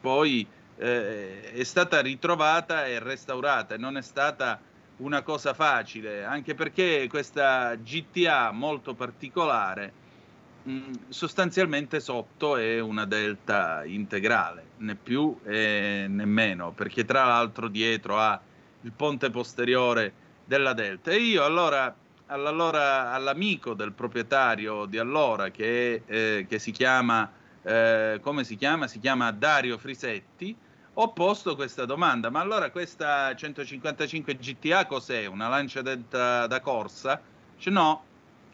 poi 0.00 0.46
eh, 0.80 1.52
è 1.52 1.64
stata 1.64 2.00
ritrovata 2.00 2.86
e 2.86 2.98
restaurata 2.98 3.74
e 3.74 3.78
non 3.78 3.98
è 3.98 4.02
stata 4.02 4.58
una 4.96 5.22
cosa 5.22 5.52
facile, 5.52 6.24
anche 6.24 6.54
perché 6.54 7.06
questa 7.08 7.74
GTA 7.74 8.50
molto 8.50 8.94
particolare 8.94 9.92
mh, 10.62 10.92
sostanzialmente 11.08 12.00
sotto 12.00 12.56
è 12.56 12.80
una 12.80 13.04
delta 13.04 13.84
integrale, 13.84 14.64
né 14.78 14.94
più 14.94 15.36
né 15.44 16.08
meno, 16.08 16.72
perché 16.72 17.04
tra 17.04 17.24
l'altro 17.24 17.68
dietro 17.68 18.18
ha 18.18 18.40
il 18.82 18.92
ponte 18.92 19.30
posteriore 19.30 20.12
della 20.44 20.72
delta. 20.72 21.10
E 21.10 21.16
io 21.16 21.44
allora, 21.44 21.94
allora 22.26 23.12
all'amico 23.12 23.74
del 23.74 23.92
proprietario 23.92 24.86
di 24.86 24.98
allora, 24.98 25.50
che, 25.50 26.02
eh, 26.06 26.46
che 26.48 26.58
si 26.58 26.70
chiama, 26.70 27.30
eh, 27.62 28.18
come 28.22 28.44
si 28.44 28.56
chiama? 28.56 28.86
Si 28.86 28.98
chiama 28.98 29.30
Dario 29.30 29.78
Frisetti, 29.78 30.56
ho 31.02 31.12
posto 31.12 31.56
questa 31.56 31.86
domanda, 31.86 32.28
ma 32.28 32.40
allora 32.40 32.70
questa 32.70 33.34
155 33.34 34.36
GTA 34.36 34.84
cos'è? 34.84 35.24
Una 35.24 35.48
lancia 35.48 35.80
da, 35.80 36.46
da 36.46 36.60
corsa? 36.60 37.22
Cioè, 37.56 37.72
no, 37.72 38.04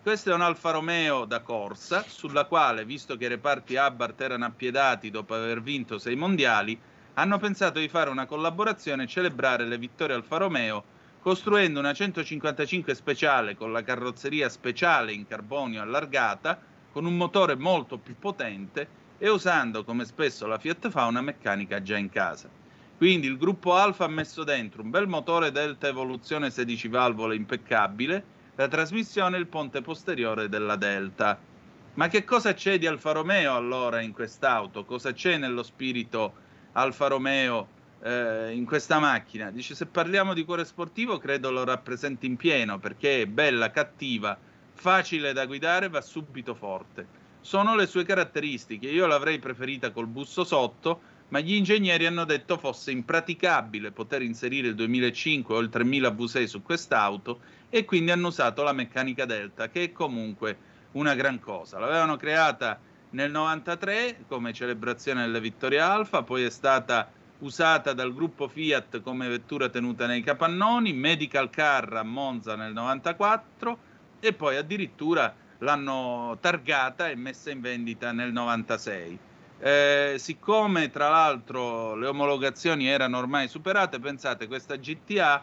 questo 0.00 0.30
è 0.30 0.34
un 0.34 0.42
Alfa 0.42 0.70
Romeo 0.70 1.24
da 1.24 1.40
corsa, 1.40 2.04
sulla 2.06 2.44
quale, 2.44 2.84
visto 2.84 3.16
che 3.16 3.24
i 3.24 3.28
reparti 3.28 3.76
Abarth 3.76 4.20
erano 4.20 4.44
appiedati 4.44 5.10
dopo 5.10 5.34
aver 5.34 5.60
vinto 5.60 5.98
sei 5.98 6.14
mondiali, 6.14 6.78
hanno 7.14 7.38
pensato 7.38 7.80
di 7.80 7.88
fare 7.88 8.10
una 8.10 8.26
collaborazione 8.26 9.02
e 9.02 9.08
celebrare 9.08 9.64
le 9.64 9.76
vittorie 9.76 10.14
Alfa 10.14 10.36
Romeo, 10.36 10.84
costruendo 11.20 11.80
una 11.80 11.94
155 11.94 12.94
speciale 12.94 13.56
con 13.56 13.72
la 13.72 13.82
carrozzeria 13.82 14.48
speciale 14.48 15.12
in 15.12 15.26
carbonio 15.26 15.82
allargata, 15.82 16.60
con 16.92 17.06
un 17.06 17.16
motore 17.16 17.56
molto 17.56 17.98
più 17.98 18.16
potente 18.16 19.05
e 19.18 19.28
usando 19.30 19.84
come 19.84 20.04
spesso 20.04 20.46
la 20.46 20.58
Fiat 20.58 20.90
fa 20.90 21.06
una 21.06 21.22
meccanica 21.22 21.82
già 21.82 21.96
in 21.96 22.10
casa. 22.10 22.48
Quindi 22.96 23.26
il 23.26 23.36
gruppo 23.36 23.74
Alfa 23.74 24.04
ha 24.04 24.08
messo 24.08 24.44
dentro 24.44 24.82
un 24.82 24.90
bel 24.90 25.06
motore 25.06 25.52
Delta 25.52 25.88
Evoluzione 25.88 26.50
16 26.50 26.88
valvole 26.88 27.34
impeccabile, 27.34 28.34
la 28.54 28.68
trasmissione 28.68 29.36
e 29.36 29.40
il 29.40 29.46
ponte 29.46 29.82
posteriore 29.82 30.48
della 30.48 30.76
Delta. 30.76 31.38
Ma 31.94 32.08
che 32.08 32.24
cosa 32.24 32.54
c'è 32.54 32.78
di 32.78 32.86
Alfa 32.86 33.12
Romeo 33.12 33.54
allora 33.54 34.00
in 34.00 34.12
quest'auto? 34.12 34.84
Cosa 34.84 35.12
c'è 35.12 35.36
nello 35.38 35.62
spirito 35.62 36.34
Alfa 36.72 37.06
Romeo 37.06 37.68
eh, 38.02 38.52
in 38.52 38.64
questa 38.66 38.98
macchina? 38.98 39.50
Dice 39.50 39.74
se 39.74 39.86
parliamo 39.86 40.34
di 40.34 40.44
cuore 40.44 40.64
sportivo 40.64 41.18
credo 41.18 41.50
lo 41.50 41.64
rappresenti 41.64 42.26
in 42.26 42.36
pieno 42.36 42.78
perché 42.78 43.22
è 43.22 43.26
bella, 43.26 43.70
cattiva, 43.70 44.36
facile 44.72 45.32
da 45.32 45.46
guidare, 45.46 45.88
va 45.88 46.02
subito 46.02 46.54
forte 46.54 47.24
sono 47.46 47.76
le 47.76 47.86
sue 47.86 48.04
caratteristiche. 48.04 48.88
Io 48.88 49.06
l'avrei 49.06 49.38
preferita 49.38 49.92
col 49.92 50.08
busto 50.08 50.42
sotto, 50.42 51.00
ma 51.28 51.38
gli 51.38 51.54
ingegneri 51.54 52.04
hanno 52.04 52.24
detto 52.24 52.58
fosse 52.58 52.90
impraticabile 52.90 53.92
poter 53.92 54.22
inserire 54.22 54.66
il 54.66 54.74
2005 54.74 55.54
o 55.54 55.60
il 55.60 55.68
3000 55.68 56.08
V6 56.08 56.44
su 56.44 56.62
quest'auto 56.62 57.38
e 57.70 57.84
quindi 57.84 58.10
hanno 58.10 58.28
usato 58.28 58.64
la 58.64 58.72
meccanica 58.72 59.26
Delta, 59.26 59.68
che 59.68 59.84
è 59.84 59.92
comunque 59.92 60.58
una 60.92 61.14
gran 61.14 61.38
cosa. 61.38 61.78
L'avevano 61.78 62.16
creata 62.16 62.80
nel 63.10 63.30
93 63.30 64.24
come 64.26 64.52
celebrazione 64.52 65.20
delle 65.20 65.40
vittorie 65.40 65.78
Alfa, 65.78 66.24
poi 66.24 66.42
è 66.42 66.50
stata 66.50 67.08
usata 67.38 67.92
dal 67.92 68.12
gruppo 68.12 68.48
Fiat 68.48 69.02
come 69.02 69.28
vettura 69.28 69.68
tenuta 69.68 70.06
nei 70.06 70.22
capannoni, 70.22 70.92
Medical 70.92 71.50
Car 71.50 71.92
a 71.92 72.02
Monza 72.02 72.56
nel 72.56 72.72
94 72.72 73.78
e 74.18 74.32
poi 74.32 74.56
addirittura 74.56 75.32
l'hanno 75.58 76.36
targata 76.40 77.08
e 77.08 77.14
messa 77.14 77.50
in 77.50 77.60
vendita 77.60 78.12
nel 78.12 78.32
96. 78.32 79.18
Eh, 79.58 80.14
siccome 80.18 80.90
tra 80.90 81.08
l'altro 81.08 81.94
le 81.94 82.06
omologazioni 82.06 82.86
erano 82.88 83.18
ormai 83.18 83.48
superate, 83.48 83.98
pensate 83.98 84.46
questa 84.46 84.76
GTA 84.76 85.42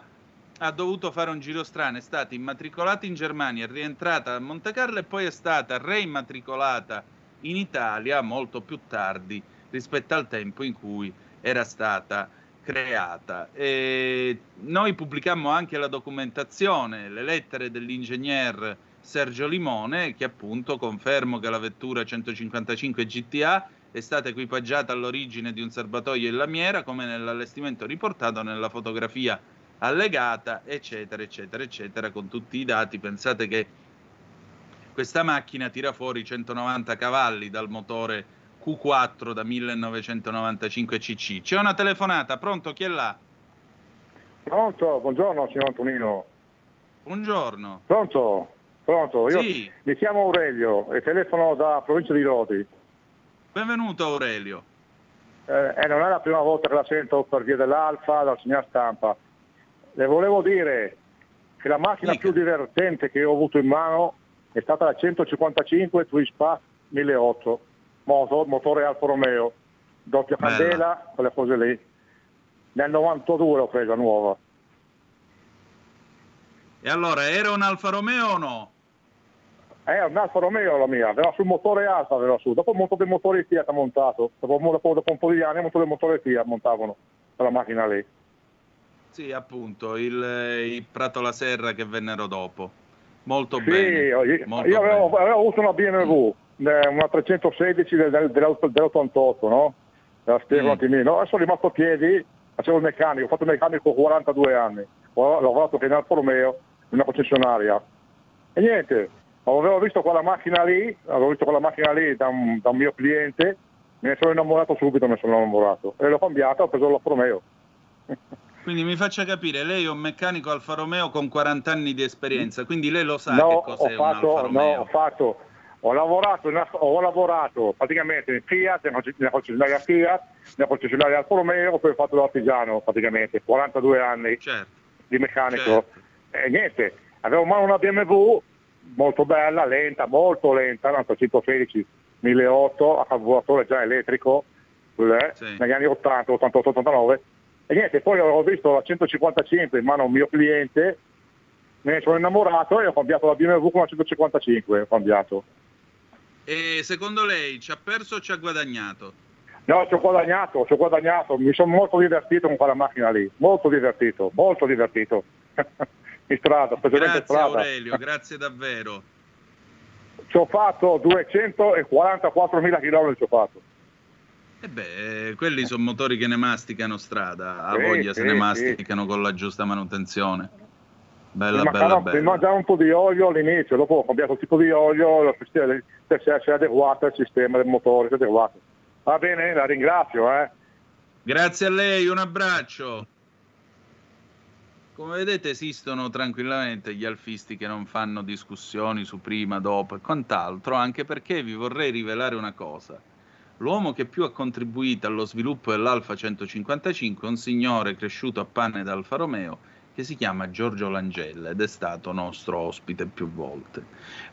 ha 0.58 0.70
dovuto 0.70 1.10
fare 1.10 1.30
un 1.30 1.40
giro 1.40 1.64
strano, 1.64 1.98
è 1.98 2.00
stata 2.00 2.34
immatricolata 2.34 3.06
in 3.06 3.14
Germania, 3.14 3.64
è 3.64 3.68
rientrata 3.68 4.34
a 4.34 4.38
Monte 4.38 4.72
Carlo 4.72 5.00
e 5.00 5.02
poi 5.02 5.24
è 5.24 5.30
stata 5.30 5.78
reimmatricolata 5.78 7.02
in 7.40 7.56
Italia 7.56 8.20
molto 8.20 8.60
più 8.60 8.78
tardi 8.88 9.42
rispetto 9.70 10.14
al 10.14 10.28
tempo 10.28 10.62
in 10.62 10.74
cui 10.74 11.12
era 11.40 11.64
stata 11.64 12.28
creata. 12.62 13.48
E 13.52 14.40
noi 14.62 14.94
pubblicammo 14.94 15.50
anche 15.50 15.76
la 15.76 15.88
documentazione, 15.88 17.08
le 17.08 17.22
lettere 17.22 17.70
dell'ingegner 17.70 18.76
Sergio 19.04 19.46
Limone, 19.46 20.14
che 20.14 20.24
appunto 20.24 20.78
confermo 20.78 21.38
che 21.38 21.50
la 21.50 21.58
vettura 21.58 22.04
155 22.04 23.04
GTA 23.04 23.68
è 23.90 24.00
stata 24.00 24.30
equipaggiata 24.30 24.94
all'origine 24.94 25.52
di 25.52 25.60
un 25.60 25.68
serbatoio 25.70 26.26
in 26.26 26.36
lamiera, 26.36 26.82
come 26.82 27.04
nell'allestimento 27.04 27.84
riportato 27.84 28.42
nella 28.42 28.70
fotografia 28.70 29.38
allegata, 29.78 30.62
eccetera, 30.64 31.22
eccetera, 31.22 31.62
eccetera, 31.62 32.10
con 32.10 32.28
tutti 32.28 32.56
i 32.56 32.64
dati. 32.64 32.98
Pensate 32.98 33.46
che 33.46 33.66
questa 34.94 35.22
macchina 35.22 35.68
tira 35.68 35.92
fuori 35.92 36.24
190 36.24 36.96
cavalli 36.96 37.50
dal 37.50 37.68
motore 37.68 38.24
Q4 38.64 39.32
da 39.32 39.44
1995 39.44 40.98
cc. 40.98 41.42
C'è 41.42 41.58
una 41.58 41.74
telefonata, 41.74 42.38
pronto? 42.38 42.72
Chi 42.72 42.84
è 42.84 42.88
là? 42.88 43.14
Pronto, 44.44 44.98
buongiorno 45.00 45.46
signor 45.48 45.68
Antonino. 45.68 46.24
Buongiorno. 47.02 47.82
Pronto? 47.86 48.53
Pronto? 48.84 49.30
Io 49.30 49.40
sì. 49.40 49.70
mi 49.84 49.96
chiamo 49.96 50.20
Aurelio 50.20 50.92
e 50.92 51.00
telefono 51.00 51.54
da 51.54 51.82
provincia 51.84 52.12
di 52.12 52.22
Rodi. 52.22 52.66
Benvenuto 53.52 54.04
Aurelio. 54.04 54.62
Eh, 55.46 55.74
eh, 55.76 55.86
non 55.86 56.02
è 56.02 56.08
la 56.10 56.20
prima 56.20 56.40
volta 56.40 56.68
che 56.68 56.74
la 56.74 56.84
sento 56.84 57.22
per 57.22 57.44
via 57.44 57.56
dell'Alfa, 57.56 58.24
dal 58.24 58.38
signor 58.40 58.66
stampa. 58.68 59.16
Le 59.92 60.06
volevo 60.06 60.42
dire 60.42 60.96
che 61.56 61.68
la 61.68 61.78
macchina 61.78 62.12
Dica. 62.12 62.24
più 62.24 62.32
divertente 62.32 63.10
che 63.10 63.24
ho 63.24 63.32
avuto 63.32 63.56
in 63.56 63.66
mano 63.66 64.16
è 64.52 64.60
stata 64.60 64.84
la 64.84 64.94
155 64.94 66.06
Twispa 66.06 66.60
1008, 66.88 67.60
motor, 68.04 68.46
motore 68.46 68.84
Alfa 68.84 69.06
Romeo. 69.06 69.52
doppia 70.02 70.36
Bella. 70.36 70.56
candela, 70.56 71.12
quelle 71.14 71.32
cose 71.32 71.56
lì. 71.56 71.80
Nel 72.72 72.90
92 72.90 73.56
l'ho 73.56 73.68
presa 73.68 73.94
nuova. 73.94 74.36
E 76.82 76.90
allora, 76.90 77.30
era 77.30 77.50
un 77.50 77.62
Alfa 77.62 77.88
Romeo 77.88 78.26
o 78.26 78.36
no? 78.36 78.72
Eh, 79.86 80.02
un 80.04 80.16
Alfa 80.16 80.38
Romeo 80.38 80.78
la 80.78 80.86
mia, 80.86 81.08
aveva 81.08 81.32
sul 81.34 81.44
motore 81.44 81.84
alfa, 81.86 82.14
aveva 82.14 82.38
su. 82.38 82.54
Dopo 82.54 82.72
molto 82.72 82.94
dei 82.96 83.06
motori 83.06 83.44
Fiat 83.44 83.68
ha 83.68 83.72
montato. 83.72 84.30
Dopo, 84.38 84.58
dopo, 84.58 84.94
dopo 84.94 85.12
un 85.12 85.18
po' 85.18 85.30
di 85.30 85.42
anni 85.42 85.60
molto 85.60 85.78
dei 85.78 85.86
motori 85.86 86.18
Fiat 86.20 86.46
montavano 86.46 86.96
quella 87.36 87.50
macchina 87.50 87.86
lì. 87.86 88.02
Sì, 89.10 89.30
appunto, 89.30 89.96
il, 89.96 90.12
il 90.72 90.84
Prato 90.90 91.20
La 91.20 91.32
Serra 91.32 91.72
che 91.72 91.84
vennero 91.84 92.26
dopo. 92.26 92.70
Molto 93.24 93.58
Sì, 93.58 93.64
bene. 93.64 93.98
io, 94.06 94.22
molto 94.46 94.68
io 94.68 94.78
avevo, 94.78 95.08
bene. 95.08 95.22
avevo 95.22 95.38
avuto 95.40 95.60
una 95.60 95.72
BMW, 95.72 96.34
eh, 96.58 96.88
una 96.88 97.08
316 97.08 97.94
del, 97.96 98.10
del, 98.10 98.30
dell'8- 98.30 98.66
dell'88, 98.68 99.48
no? 99.48 99.74
La 100.24 100.38
spiego 100.42 100.64
Mm. 100.64 100.66
un 100.68 100.72
attimino. 100.72 101.14
Adesso 101.16 101.28
sono 101.30 101.44
rimasto 101.44 101.66
a 101.66 101.70
piedi, 101.70 102.24
facevo 102.54 102.78
il 102.78 102.82
meccanico, 102.82 103.26
ho 103.26 103.28
fatto 103.28 103.44
il 103.44 103.50
meccanico 103.50 103.92
42 103.92 104.54
anni. 104.54 104.86
Ho 105.14 105.40
lavorato 105.40 105.76
che 105.78 105.84
in 105.86 105.92
Alfa 105.92 106.14
Romeo, 106.14 106.48
in 106.88 106.94
una 107.00 107.04
concessionaria. 107.04 107.80
E 108.54 108.60
niente, 108.60 109.10
avevo 109.44 109.78
visto 109.78 110.02
quella 110.02 110.22
macchina 110.22 110.62
lì, 110.64 110.96
avevo 111.06 111.28
visto 111.28 111.44
quella 111.44 111.60
macchina 111.60 111.92
lì 111.92 112.16
da 112.16 112.28
un, 112.28 112.58
da 112.62 112.70
un 112.70 112.76
mio 112.76 112.92
cliente, 112.92 113.56
me 114.00 114.08
ne 114.10 114.16
sono 114.18 114.32
innamorato 114.32 114.74
subito, 114.78 115.06
me 115.06 115.14
ne 115.14 115.18
sono 115.20 115.36
innamorato. 115.36 115.94
E 115.98 116.08
l'ho 116.08 116.18
cambiata, 116.18 116.62
ho 116.62 116.68
preso 116.68 116.88
l'Alfa 116.88 117.08
Romeo. 117.08 117.42
Quindi 118.64 118.82
mi 118.82 118.96
faccia 118.96 119.24
capire, 119.26 119.62
lei 119.62 119.84
è 119.84 119.90
un 119.90 119.98
meccanico 119.98 120.50
Alfa 120.50 120.74
Romeo 120.74 121.10
con 121.10 121.28
40 121.28 121.70
anni 121.70 121.92
di 121.92 122.02
esperienza, 122.02 122.64
quindi 122.64 122.90
lei 122.90 123.04
lo 123.04 123.18
sa 123.18 123.34
no, 123.34 123.46
che 123.48 123.54
ho 123.54 123.60
cos'è 123.60 123.94
un 123.94 124.00
Alfa 124.02 124.12
fatto, 124.14 124.26
no, 124.26 124.40
Romeo. 124.40 124.80
ho 124.80 124.84
fatto, 124.86 125.38
ho 125.80 125.92
lavorato, 125.92 126.48
in- 126.48 126.66
ho 126.70 127.00
lavorato 127.02 127.74
praticamente 127.76 128.32
in 128.32 128.40
Fiat, 128.42 128.84
nella 128.84 128.94
conce- 128.94 129.14
nella 129.18 129.30
concessionaria 129.30 129.78
Fiat, 129.80 130.22
nella 130.56 130.68
concessionaria 130.70 131.18
Alfa 131.18 131.34
Romeo, 131.34 131.78
poi 131.78 131.90
ho 131.90 131.94
fatto 131.94 132.16
l'artigiano 132.16 132.80
praticamente, 132.80 133.42
42 133.44 134.00
anni 134.00 134.40
Certo. 134.40 134.66
di 135.08 135.18
meccanico. 135.18 135.62
Certo. 135.62 136.00
E 136.30 136.48
niente, 136.48 136.94
avevo 137.20 137.42
in 137.42 137.48
mano 137.48 137.64
una 137.64 137.76
BMW 137.76 138.40
molto 138.96 139.24
bella, 139.24 139.64
lenta, 139.64 140.06
molto 140.06 140.52
lenta, 140.52 140.90
una 140.90 141.04
316 141.04 141.86
1008 142.20 143.00
a 143.00 143.06
carburatore 143.06 143.66
già 143.66 143.82
elettrico, 143.82 144.44
eh, 144.96 145.32
Sì. 145.34 145.56
negli 145.58 145.72
anni 145.72 145.86
80, 145.86 146.32
88, 146.32 146.68
89. 146.70 147.22
E 147.66 147.74
niente, 147.74 148.00
poi 148.00 148.20
ho 148.20 148.42
visto 148.42 148.72
la 148.74 148.82
155 148.82 149.78
in 149.78 149.84
mano 149.84 150.02
a 150.02 150.06
un 150.06 150.12
mio 150.12 150.26
cliente, 150.26 150.98
me 151.82 151.92
ne 151.92 152.00
sono 152.00 152.16
innamorato 152.16 152.80
e 152.80 152.86
ho 152.86 152.92
cambiato 152.92 153.26
la 153.26 153.34
BMW 153.34 153.70
con 153.70 153.80
la 153.82 153.86
155, 153.86 154.80
ho 154.80 154.86
cambiato. 154.86 155.44
E 156.44 156.80
secondo 156.82 157.24
lei 157.24 157.58
ci 157.60 157.70
ha 157.70 157.78
perso 157.82 158.16
o 158.16 158.20
ci 158.20 158.32
ha 158.32 158.36
guadagnato? 158.36 159.12
No, 159.66 159.86
ci 159.86 159.94
ho 159.94 160.00
guadagnato, 160.00 160.66
ci 160.66 160.74
ho 160.74 160.76
guadagnato, 160.76 161.38
mi 161.38 161.52
sono 161.54 161.72
molto 161.74 161.98
divertito 161.98 162.48
con 162.48 162.56
quella 162.58 162.74
macchina 162.74 163.10
lì, 163.10 163.30
molto 163.38 163.70
divertito, 163.70 164.30
molto 164.34 164.66
divertito. 164.66 165.24
in 166.26 166.36
strada, 166.38 166.74
in 166.82 166.90
Grazie 166.90 167.22
strada. 167.22 167.44
Aurelio, 167.58 167.96
grazie 167.96 168.36
davvero. 168.36 169.02
Ci 170.26 170.36
ho 170.36 170.46
fatto 170.46 171.00
244.000 171.04 172.80
km 172.80 173.14
ci 173.16 173.22
ho 173.22 173.26
fatto. 173.26 173.60
E 174.60 174.68
beh, 174.68 175.28
eh, 175.28 175.34
quelli 175.34 175.66
sono 175.66 175.82
motori 175.82 176.16
che 176.16 176.26
ne 176.26 176.36
masticano 176.36 176.96
strada, 176.96 177.64
a 177.64 177.74
Sì, 177.76 177.82
voglia 177.82 178.12
se 178.14 178.20
sì, 178.20 178.26
ne 178.26 178.32
sì. 178.32 178.36
masticano 178.36 179.04
con 179.06 179.20
la 179.20 179.34
giusta 179.34 179.64
manutenzione. 179.66 180.48
Bella, 181.32 181.58
mi, 181.64 181.70
bella, 181.70 181.72
mancava, 181.80 181.96
mi 181.96 182.02
bella. 182.04 182.22
mangiava 182.22 182.54
un 182.54 182.64
po' 182.64 182.76
di 182.76 182.90
olio 182.90 183.28
all'inizio, 183.28 183.76
dopo 183.76 183.94
ho 183.96 184.04
cambiato 184.04 184.32
il 184.32 184.38
tipo 184.38 184.56
di 184.56 184.70
olio, 184.70 185.36
si 185.50 185.58
è, 185.58 185.82
si 186.40 186.50
è- 186.50 186.52
adeguato 186.52 187.06
al 187.06 187.14
sistema 187.14 187.58
del 187.58 187.66
motore, 187.66 188.06
si 188.06 188.14
è 188.14 188.16
adeguato. 188.16 188.58
Va 189.02 189.18
bene, 189.18 189.52
la 189.52 189.66
ringrazio. 189.66 190.30
Eh. 190.32 190.48
Grazie 191.22 191.66
a 191.66 191.70
lei, 191.70 192.06
un 192.06 192.18
abbraccio. 192.18 193.06
Come 194.94 195.16
vedete 195.16 195.50
esistono 195.50 196.08
tranquillamente 196.08 196.94
gli 196.94 197.04
alfisti 197.04 197.56
che 197.56 197.66
non 197.66 197.84
fanno 197.84 198.22
discussioni 198.22 199.04
su 199.04 199.20
prima, 199.20 199.58
dopo 199.58 199.96
e 199.96 200.00
quant'altro, 200.00 200.76
anche 200.76 201.04
perché 201.04 201.42
vi 201.42 201.54
vorrei 201.54 201.90
rivelare 201.90 202.36
una 202.36 202.52
cosa. 202.52 203.02
L'uomo 203.56 203.92
che 203.92 204.04
più 204.04 204.22
ha 204.22 204.30
contribuito 204.30 205.08
allo 205.08 205.24
sviluppo 205.24 205.72
dell'Alfa 205.72 206.14
155 206.14 207.26
è 207.26 207.30
un 207.30 207.36
signore 207.36 207.96
cresciuto 207.96 208.38
a 208.38 208.44
panne 208.44 208.84
da 208.84 208.92
Alfa 208.92 209.16
Romeo 209.16 209.58
che 209.92 210.04
si 210.04 210.14
chiama 210.14 210.50
Giorgio 210.50 210.88
Langella 210.88 211.50
ed 211.50 211.60
è 211.60 211.66
stato 211.66 212.12
nostro 212.12 212.58
ospite 212.58 213.06
più 213.06 213.28
volte. 213.28 213.84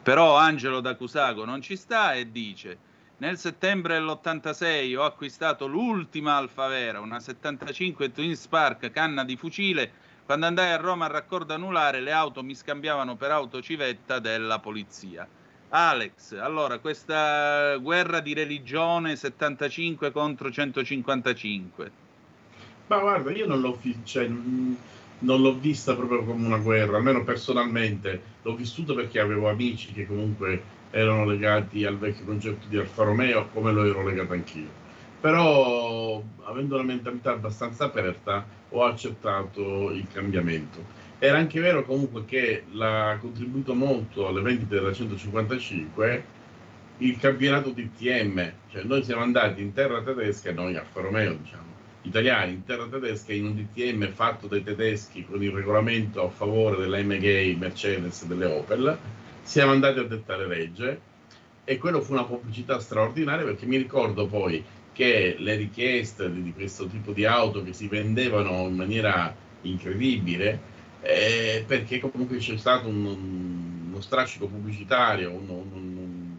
Però 0.03 0.37
Angelo 0.37 0.79
da 0.79 0.95
Cusago 0.95 1.43
non 1.43 1.61
ci 1.61 1.75
sta 1.75 2.13
e 2.13 2.29
dice 2.31 2.77
nel 3.21 3.37
settembre 3.37 3.99
dell'86 3.99 4.97
ho 4.97 5.03
acquistato 5.03 5.67
l'ultima 5.67 6.37
Alfa 6.37 6.67
Vera, 6.67 6.99
una 6.99 7.19
75 7.19 8.11
Twin 8.11 8.35
Spark 8.35 8.89
canna 8.89 9.23
di 9.23 9.35
fucile. 9.35 10.09
Quando 10.31 10.47
andai 10.47 10.71
a 10.71 10.77
Roma 10.77 11.07
al 11.07 11.11
raccordo 11.11 11.53
anulare, 11.53 11.99
le 11.99 12.13
auto 12.13 12.41
mi 12.41 12.55
scambiavano 12.55 13.17
per 13.17 13.31
auto 13.31 13.61
civetta 13.61 14.19
della 14.19 14.59
polizia. 14.59 15.27
Alex, 15.67 16.39
allora 16.39 16.79
questa 16.79 17.75
guerra 17.75 18.21
di 18.21 18.33
religione 18.33 19.17
75 19.17 20.13
contro 20.13 20.49
155. 20.49 21.91
Ma 22.87 22.99
guarda, 22.99 23.31
io 23.31 23.45
non 23.45 23.59
l'ho, 23.59 23.77
cioè, 24.05 24.25
non 24.27 24.77
l'ho 25.19 25.53
vista 25.55 25.95
proprio 25.95 26.23
come 26.23 26.45
una 26.45 26.59
guerra, 26.59 26.95
almeno 26.95 27.25
personalmente. 27.25 28.21
L'ho 28.43 28.55
vissuta 28.55 28.93
perché 28.93 29.19
avevo 29.19 29.49
amici 29.49 29.91
che 29.91 30.07
comunque 30.07 30.63
erano 30.91 31.25
legati 31.25 31.83
al 31.83 31.97
vecchio 31.97 32.23
concetto 32.23 32.67
di 32.69 32.77
Alfa 32.77 33.03
Romeo, 33.03 33.49
come 33.51 33.73
lo 33.73 33.83
ero 33.83 34.01
legato 34.07 34.31
anch'io. 34.31 34.69
Però, 35.19 36.23
avendo 36.45 36.75
una 36.75 36.85
mentalità 36.85 37.31
abbastanza 37.31 37.83
aperta, 37.83 38.59
ho 38.71 38.83
accettato 38.83 39.91
il 39.91 40.07
cambiamento. 40.11 40.99
Era 41.19 41.37
anche 41.37 41.59
vero 41.59 41.83
comunque 41.85 42.25
che 42.25 42.63
l'ha 42.71 43.17
contribuito 43.19 43.73
molto 43.73 44.27
alle 44.27 44.41
vendite 44.41 44.75
della 44.75 44.93
155 44.93 46.39
il 46.97 47.17
campionato 47.17 47.71
DTM, 47.71 48.51
cioè 48.69 48.83
noi 48.83 49.03
siamo 49.03 49.21
andati 49.21 49.61
in 49.61 49.73
terra 49.73 50.01
tedesca, 50.03 50.51
noi 50.51 50.75
Alfa 50.75 51.01
Romeo 51.01 51.33
diciamo, 51.33 51.63
italiani 52.03 52.53
in 52.53 52.63
terra 52.63 52.87
tedesca 52.87 53.33
in 53.33 53.45
un 53.45 53.55
DTM 53.55 54.11
fatto 54.11 54.47
dai 54.47 54.63
tedeschi 54.63 55.25
con 55.25 55.41
il 55.43 55.51
regolamento 55.51 56.23
a 56.23 56.29
favore 56.29 56.77
della 56.77 57.01
MG, 57.01 57.57
Mercedes 57.57 58.21
e 58.21 58.27
delle 58.27 58.45
Opel, 58.45 58.97
siamo 59.41 59.71
andati 59.71 59.99
a 59.99 60.03
dettare 60.03 60.47
legge 60.47 61.01
e 61.63 61.77
quello 61.77 62.01
fu 62.01 62.13
una 62.13 62.23
pubblicità 62.23 62.79
straordinaria 62.79 63.45
perché 63.45 63.65
mi 63.65 63.77
ricordo 63.77 64.27
poi 64.27 64.63
che 64.91 65.35
le 65.39 65.55
richieste 65.55 66.31
di, 66.31 66.53
questo 66.53 66.87
tipo 66.87 67.11
di 67.13 67.25
auto 67.25 67.63
che 67.63 67.73
si 67.73 67.87
vendevano 67.87 68.67
in 68.67 68.75
maniera 68.75 69.33
incredibile 69.61 70.69
eh, 70.99 71.63
perché 71.67 71.99
comunque 71.99 72.37
c'è 72.37 72.57
stato 72.57 72.87
un- 72.87 73.05
uno 73.87 74.01
strascico 74.01 74.47
pubblicitario, 74.47 75.31
un, 75.31 75.49
un- 75.49 76.37